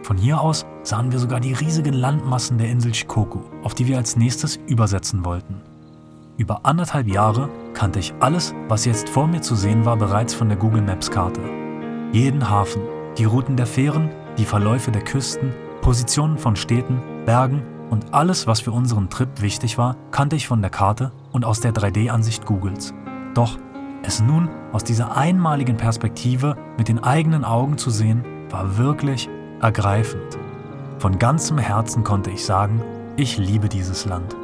Von 0.02 0.18
hier 0.18 0.40
aus 0.40 0.66
sahen 0.82 1.12
wir 1.12 1.18
sogar 1.18 1.40
die 1.40 1.54
riesigen 1.54 1.94
Landmassen 1.94 2.58
der 2.58 2.68
Insel 2.68 2.92
Shikoku, 2.92 3.40
auf 3.62 3.72
die 3.72 3.86
wir 3.86 3.96
als 3.96 4.16
nächstes 4.16 4.56
übersetzen 4.66 5.24
wollten. 5.24 5.62
Über 6.36 6.66
anderthalb 6.66 7.08
Jahre 7.08 7.48
kannte 7.74 7.98
ich 7.98 8.14
alles, 8.20 8.54
was 8.68 8.84
jetzt 8.84 9.08
vor 9.08 9.26
mir 9.26 9.42
zu 9.42 9.54
sehen 9.54 9.84
war, 9.84 9.96
bereits 9.96 10.32
von 10.32 10.48
der 10.48 10.56
Google 10.56 10.82
Maps 10.82 11.10
Karte. 11.10 11.40
Jeden 12.12 12.48
Hafen, 12.48 12.82
die 13.18 13.24
Routen 13.24 13.56
der 13.56 13.66
Fähren, 13.66 14.10
die 14.38 14.44
Verläufe 14.44 14.90
der 14.90 15.02
Küsten, 15.02 15.52
Positionen 15.80 16.38
von 16.38 16.56
Städten, 16.56 17.02
Bergen 17.26 17.62
und 17.90 18.14
alles, 18.14 18.46
was 18.46 18.60
für 18.60 18.72
unseren 18.72 19.10
Trip 19.10 19.28
wichtig 19.40 19.76
war, 19.76 19.96
kannte 20.10 20.36
ich 20.36 20.48
von 20.48 20.62
der 20.62 20.70
Karte 20.70 21.12
und 21.32 21.44
aus 21.44 21.60
der 21.60 21.72
3D-Ansicht 21.72 22.46
Googles. 22.46 22.94
Doch 23.34 23.58
es 24.02 24.20
nun 24.20 24.48
aus 24.72 24.84
dieser 24.84 25.16
einmaligen 25.16 25.76
Perspektive 25.76 26.56
mit 26.78 26.88
den 26.88 27.02
eigenen 27.02 27.44
Augen 27.44 27.78
zu 27.78 27.90
sehen, 27.90 28.24
war 28.50 28.78
wirklich 28.78 29.28
ergreifend. 29.60 30.38
Von 30.98 31.18
ganzem 31.18 31.58
Herzen 31.58 32.04
konnte 32.04 32.30
ich 32.30 32.44
sagen, 32.44 32.82
ich 33.16 33.38
liebe 33.38 33.68
dieses 33.68 34.04
Land. 34.04 34.36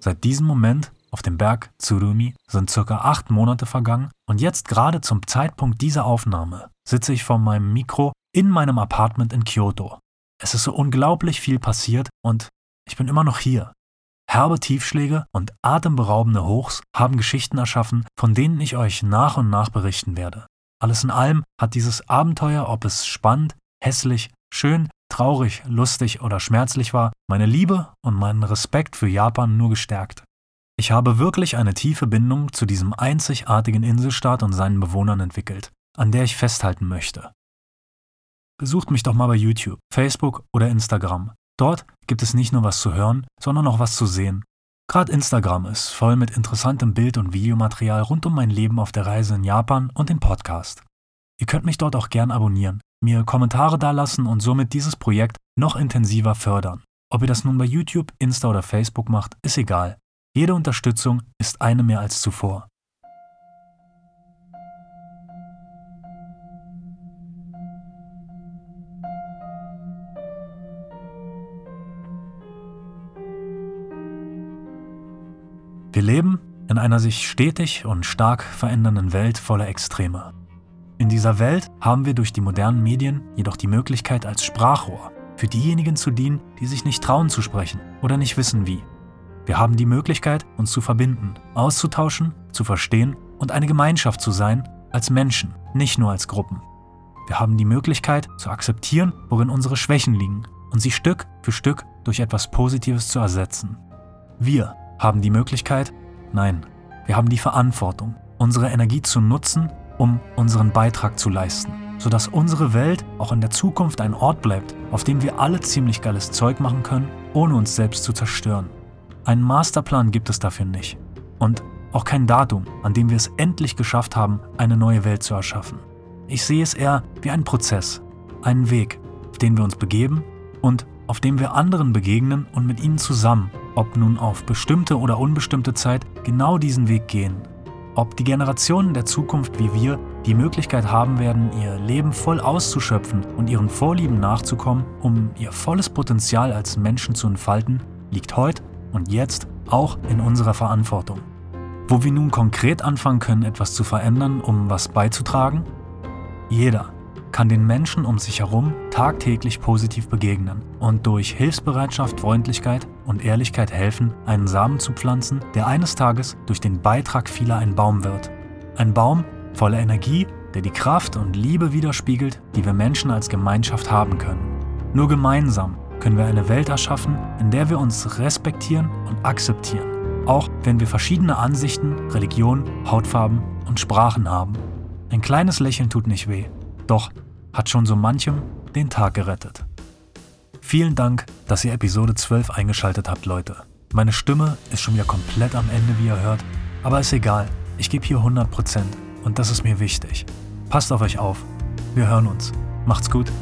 Seit 0.00 0.24
diesem 0.24 0.46
Moment 0.46 0.92
auf 1.10 1.22
dem 1.22 1.38
Berg 1.38 1.70
Tsurumi 1.78 2.34
sind 2.48 2.70
circa 2.70 2.98
acht 2.98 3.30
Monate 3.30 3.66
vergangen 3.66 4.10
und 4.28 4.40
jetzt 4.40 4.68
gerade 4.68 5.00
zum 5.00 5.26
Zeitpunkt 5.26 5.80
dieser 5.80 6.04
Aufnahme 6.04 6.70
sitze 6.86 7.12
ich 7.12 7.24
vor 7.24 7.38
meinem 7.38 7.72
Mikro 7.72 8.12
in 8.34 8.48
meinem 8.48 8.78
Apartment 8.78 9.32
in 9.32 9.44
Kyoto. 9.44 9.98
Es 10.40 10.54
ist 10.54 10.64
so 10.64 10.74
unglaublich 10.74 11.40
viel 11.40 11.58
passiert 11.58 12.08
und 12.24 12.48
ich 12.86 12.96
bin 12.96 13.08
immer 13.08 13.24
noch 13.24 13.38
hier. 13.38 13.72
Herbe 14.30 14.60
Tiefschläge 14.60 15.24
und 15.32 15.52
atemberaubende 15.62 16.44
Hochs 16.44 16.82
haben 16.94 17.16
Geschichten 17.16 17.56
erschaffen, 17.58 18.06
von 18.18 18.34
denen 18.34 18.60
ich 18.60 18.76
euch 18.76 19.02
nach 19.02 19.38
und 19.38 19.48
nach 19.48 19.70
berichten 19.70 20.16
werde. 20.16 20.46
Alles 20.80 21.02
in 21.02 21.10
allem 21.10 21.42
hat 21.60 21.74
dieses 21.74 22.08
Abenteuer, 22.08 22.68
ob 22.68 22.84
es 22.84 23.06
spannend, 23.06 23.56
hässlich, 23.82 24.30
schön, 24.52 24.88
traurig, 25.08 25.62
lustig 25.66 26.20
oder 26.20 26.40
schmerzlich 26.40 26.94
war, 26.94 27.12
meine 27.28 27.46
Liebe 27.46 27.92
und 28.04 28.14
meinen 28.14 28.42
Respekt 28.42 28.96
für 28.96 29.08
Japan 29.08 29.56
nur 29.56 29.70
gestärkt. 29.70 30.24
Ich 30.78 30.92
habe 30.92 31.18
wirklich 31.18 31.56
eine 31.56 31.74
tiefe 31.74 32.06
Bindung 32.06 32.52
zu 32.52 32.64
diesem 32.64 32.92
einzigartigen 32.92 33.82
Inselstaat 33.82 34.42
und 34.42 34.52
seinen 34.52 34.78
Bewohnern 34.78 35.20
entwickelt, 35.20 35.72
an 35.96 36.12
der 36.12 36.22
ich 36.22 36.36
festhalten 36.36 36.86
möchte. 36.86 37.32
Besucht 38.60 38.90
mich 38.90 39.02
doch 39.02 39.14
mal 39.14 39.26
bei 39.26 39.34
YouTube, 39.34 39.78
Facebook 39.92 40.44
oder 40.52 40.68
Instagram. 40.68 41.32
Dort 41.58 41.84
gibt 42.06 42.22
es 42.22 42.34
nicht 42.34 42.52
nur 42.52 42.62
was 42.62 42.80
zu 42.80 42.94
hören, 42.94 43.26
sondern 43.40 43.66
auch 43.66 43.78
was 43.80 43.96
zu 43.96 44.06
sehen. 44.06 44.44
Gerade 44.90 45.12
Instagram 45.12 45.66
ist 45.66 45.88
voll 45.88 46.16
mit 46.16 46.30
interessantem 46.30 46.94
Bild- 46.94 47.18
und 47.18 47.32
Videomaterial 47.32 48.02
rund 48.02 48.24
um 48.24 48.34
mein 48.34 48.48
Leben 48.48 48.78
auf 48.78 48.90
der 48.90 49.04
Reise 49.04 49.34
in 49.34 49.44
Japan 49.44 49.90
und 49.94 50.08
den 50.08 50.20
Podcast. 50.20 50.82
Ihr 51.40 51.46
könnt 51.46 51.64
mich 51.64 51.78
dort 51.78 51.94
auch 51.94 52.08
gern 52.08 52.30
abonnieren, 52.30 52.80
mir 53.00 53.24
Kommentare 53.24 53.78
dalassen 53.78 54.26
und 54.26 54.40
somit 54.40 54.72
dieses 54.72 54.96
Projekt 54.96 55.36
noch 55.58 55.76
intensiver 55.76 56.34
fördern. 56.34 56.82
Ob 57.10 57.22
ihr 57.22 57.28
das 57.28 57.44
nun 57.44 57.58
bei 57.58 57.64
YouTube, 57.64 58.12
Insta 58.18 58.48
oder 58.48 58.62
Facebook 58.62 59.08
macht, 59.08 59.36
ist 59.42 59.58
egal. 59.58 59.96
Jede 60.36 60.54
Unterstützung 60.54 61.22
ist 61.38 61.60
eine 61.60 61.82
mehr 61.82 62.00
als 62.00 62.20
zuvor. 62.20 62.68
Wir 75.92 76.02
leben 76.02 76.38
in 76.68 76.78
einer 76.78 77.00
sich 77.00 77.28
stetig 77.28 77.84
und 77.84 78.06
stark 78.06 78.44
verändernden 78.44 79.12
Welt 79.12 79.38
voller 79.38 79.66
Extreme. 79.66 80.37
In 81.00 81.08
dieser 81.08 81.38
Welt 81.38 81.70
haben 81.80 82.06
wir 82.06 82.14
durch 82.14 82.32
die 82.32 82.40
modernen 82.40 82.82
Medien 82.82 83.22
jedoch 83.36 83.56
die 83.56 83.68
Möglichkeit 83.68 84.26
als 84.26 84.44
Sprachrohr 84.44 85.12
für 85.36 85.46
diejenigen 85.46 85.94
zu 85.94 86.10
dienen, 86.10 86.40
die 86.58 86.66
sich 86.66 86.84
nicht 86.84 87.04
trauen 87.04 87.28
zu 87.28 87.40
sprechen 87.40 87.80
oder 88.02 88.16
nicht 88.16 88.36
wissen 88.36 88.66
wie. 88.66 88.82
Wir 89.46 89.60
haben 89.60 89.76
die 89.76 89.86
Möglichkeit, 89.86 90.44
uns 90.56 90.72
zu 90.72 90.80
verbinden, 90.80 91.34
auszutauschen, 91.54 92.34
zu 92.50 92.64
verstehen 92.64 93.16
und 93.38 93.52
eine 93.52 93.68
Gemeinschaft 93.68 94.20
zu 94.20 94.32
sein, 94.32 94.68
als 94.90 95.08
Menschen, 95.08 95.54
nicht 95.72 95.98
nur 95.98 96.10
als 96.10 96.26
Gruppen. 96.26 96.60
Wir 97.28 97.38
haben 97.38 97.56
die 97.56 97.64
Möglichkeit 97.64 98.28
zu 98.36 98.50
akzeptieren, 98.50 99.12
worin 99.28 99.50
unsere 99.50 99.76
Schwächen 99.76 100.14
liegen 100.14 100.48
und 100.72 100.80
sie 100.80 100.90
Stück 100.90 101.28
für 101.42 101.52
Stück 101.52 101.84
durch 102.02 102.18
etwas 102.18 102.50
Positives 102.50 103.06
zu 103.06 103.20
ersetzen. 103.20 103.76
Wir 104.40 104.74
haben 104.98 105.20
die 105.20 105.30
Möglichkeit, 105.30 105.92
nein, 106.32 106.66
wir 107.06 107.16
haben 107.16 107.28
die 107.28 107.38
Verantwortung, 107.38 108.16
unsere 108.38 108.68
Energie 108.70 109.02
zu 109.02 109.20
nutzen, 109.20 109.70
um 109.98 110.20
unseren 110.36 110.72
Beitrag 110.72 111.18
zu 111.18 111.28
leisten, 111.28 111.72
sodass 111.98 112.28
unsere 112.28 112.72
Welt 112.72 113.04
auch 113.18 113.32
in 113.32 113.40
der 113.40 113.50
Zukunft 113.50 114.00
ein 114.00 114.14
Ort 114.14 114.40
bleibt, 114.40 114.74
auf 114.90 115.04
dem 115.04 115.22
wir 115.22 115.38
alle 115.38 115.60
ziemlich 115.60 116.00
geiles 116.00 116.30
Zeug 116.30 116.60
machen 116.60 116.82
können, 116.82 117.08
ohne 117.34 117.54
uns 117.54 117.76
selbst 117.76 118.04
zu 118.04 118.12
zerstören. 118.12 118.70
Einen 119.24 119.42
Masterplan 119.42 120.10
gibt 120.10 120.30
es 120.30 120.38
dafür 120.38 120.64
nicht. 120.64 120.96
Und 121.38 121.62
auch 121.92 122.04
kein 122.04 122.26
Datum, 122.26 122.64
an 122.82 122.94
dem 122.94 123.10
wir 123.10 123.16
es 123.16 123.30
endlich 123.36 123.76
geschafft 123.76 124.16
haben, 124.16 124.40
eine 124.56 124.76
neue 124.76 125.04
Welt 125.04 125.22
zu 125.22 125.34
erschaffen. 125.34 125.78
Ich 126.26 126.44
sehe 126.44 126.62
es 126.62 126.74
eher 126.74 127.02
wie 127.22 127.30
einen 127.30 127.44
Prozess, 127.44 128.02
einen 128.42 128.70
Weg, 128.70 129.00
auf 129.30 129.38
den 129.38 129.56
wir 129.56 129.64
uns 129.64 129.76
begeben 129.76 130.22
und 130.60 130.86
auf 131.06 131.20
dem 131.20 131.38
wir 131.38 131.54
anderen 131.54 131.92
begegnen 131.92 132.46
und 132.52 132.66
mit 132.66 132.80
ihnen 132.80 132.98
zusammen, 132.98 133.50
ob 133.74 133.96
nun 133.96 134.18
auf 134.18 134.44
bestimmte 134.44 134.98
oder 134.98 135.18
unbestimmte 135.18 135.72
Zeit, 135.72 136.06
genau 136.24 136.58
diesen 136.58 136.88
Weg 136.88 137.08
gehen. 137.08 137.36
Ob 137.98 138.16
die 138.16 138.22
Generationen 138.22 138.94
der 138.94 139.06
Zukunft 139.06 139.58
wie 139.58 139.74
wir 139.74 139.98
die 140.24 140.34
Möglichkeit 140.34 140.88
haben 140.88 141.18
werden, 141.18 141.50
ihr 141.60 141.80
Leben 141.80 142.12
voll 142.12 142.38
auszuschöpfen 142.38 143.26
und 143.36 143.50
ihren 143.50 143.68
Vorlieben 143.68 144.20
nachzukommen, 144.20 144.84
um 145.00 145.30
ihr 145.36 145.50
volles 145.50 145.88
Potenzial 145.88 146.52
als 146.52 146.76
Menschen 146.76 147.16
zu 147.16 147.26
entfalten, 147.26 147.82
liegt 148.12 148.36
heute 148.36 148.62
und 148.92 149.10
jetzt 149.10 149.48
auch 149.68 149.98
in 150.08 150.20
unserer 150.20 150.54
Verantwortung. 150.54 151.18
Wo 151.88 152.04
wir 152.04 152.12
nun 152.12 152.30
konkret 152.30 152.82
anfangen 152.82 153.18
können, 153.18 153.42
etwas 153.42 153.74
zu 153.74 153.82
verändern, 153.82 154.42
um 154.42 154.70
was 154.70 154.86
beizutragen? 154.86 155.64
Jeder 156.50 156.92
kann 157.32 157.48
den 157.48 157.66
Menschen 157.66 158.04
um 158.04 158.20
sich 158.20 158.38
herum 158.38 158.74
tagtäglich 158.92 159.60
positiv 159.60 160.08
begegnen 160.08 160.62
und 160.78 161.04
durch 161.04 161.32
Hilfsbereitschaft, 161.32 162.20
Freundlichkeit 162.20 162.86
und 163.08 163.24
Ehrlichkeit 163.24 163.72
helfen, 163.72 164.14
einen 164.26 164.46
Samen 164.46 164.78
zu 164.78 164.92
pflanzen, 164.92 165.40
der 165.54 165.66
eines 165.66 165.94
Tages 165.94 166.36
durch 166.46 166.60
den 166.60 166.80
Beitrag 166.80 167.28
vieler 167.28 167.56
ein 167.56 167.74
Baum 167.74 168.04
wird. 168.04 168.30
Ein 168.76 168.92
Baum 168.94 169.24
voller 169.54 169.80
Energie, 169.80 170.26
der 170.54 170.62
die 170.62 170.70
Kraft 170.70 171.16
und 171.16 171.34
Liebe 171.34 171.72
widerspiegelt, 171.72 172.40
die 172.54 172.64
wir 172.64 172.74
Menschen 172.74 173.10
als 173.10 173.28
Gemeinschaft 173.28 173.90
haben 173.90 174.18
können. 174.18 174.60
Nur 174.92 175.08
gemeinsam 175.08 175.76
können 176.00 176.18
wir 176.18 176.26
eine 176.26 176.48
Welt 176.48 176.68
erschaffen, 176.68 177.18
in 177.40 177.50
der 177.50 177.70
wir 177.70 177.78
uns 177.78 178.18
respektieren 178.18 178.90
und 179.06 179.24
akzeptieren, 179.24 180.26
auch 180.26 180.48
wenn 180.62 180.78
wir 180.78 180.86
verschiedene 180.86 181.36
Ansichten, 181.36 182.10
Religionen, 182.10 182.64
Hautfarben 182.90 183.42
und 183.66 183.80
Sprachen 183.80 184.28
haben. 184.28 184.52
Ein 185.10 185.22
kleines 185.22 185.60
Lächeln 185.60 185.88
tut 185.88 186.06
nicht 186.06 186.28
weh, 186.28 186.44
doch 186.86 187.10
hat 187.54 187.70
schon 187.70 187.86
so 187.86 187.96
manchem 187.96 188.42
den 188.74 188.90
Tag 188.90 189.14
gerettet. 189.14 189.67
Vielen 190.68 190.94
Dank, 190.94 191.24
dass 191.46 191.64
ihr 191.64 191.72
Episode 191.72 192.14
12 192.14 192.50
eingeschaltet 192.50 193.08
habt, 193.08 193.24
Leute. 193.24 193.56
Meine 193.94 194.12
Stimme 194.12 194.58
ist 194.70 194.82
schon 194.82 194.92
wieder 194.92 195.06
komplett 195.06 195.54
am 195.54 195.64
Ende, 195.70 195.98
wie 195.98 196.08
ihr 196.08 196.20
hört, 196.20 196.44
aber 196.82 197.00
ist 197.00 197.10
egal. 197.14 197.48
Ich 197.78 197.88
gebe 197.88 198.04
hier 198.04 198.18
100% 198.18 198.82
und 199.24 199.38
das 199.38 199.50
ist 199.50 199.64
mir 199.64 199.80
wichtig. 199.80 200.26
Passt 200.68 200.92
auf 200.92 201.00
euch 201.00 201.18
auf. 201.18 201.42
Wir 201.94 202.06
hören 202.06 202.26
uns. 202.26 202.52
Macht's 202.84 203.10
gut. 203.10 203.32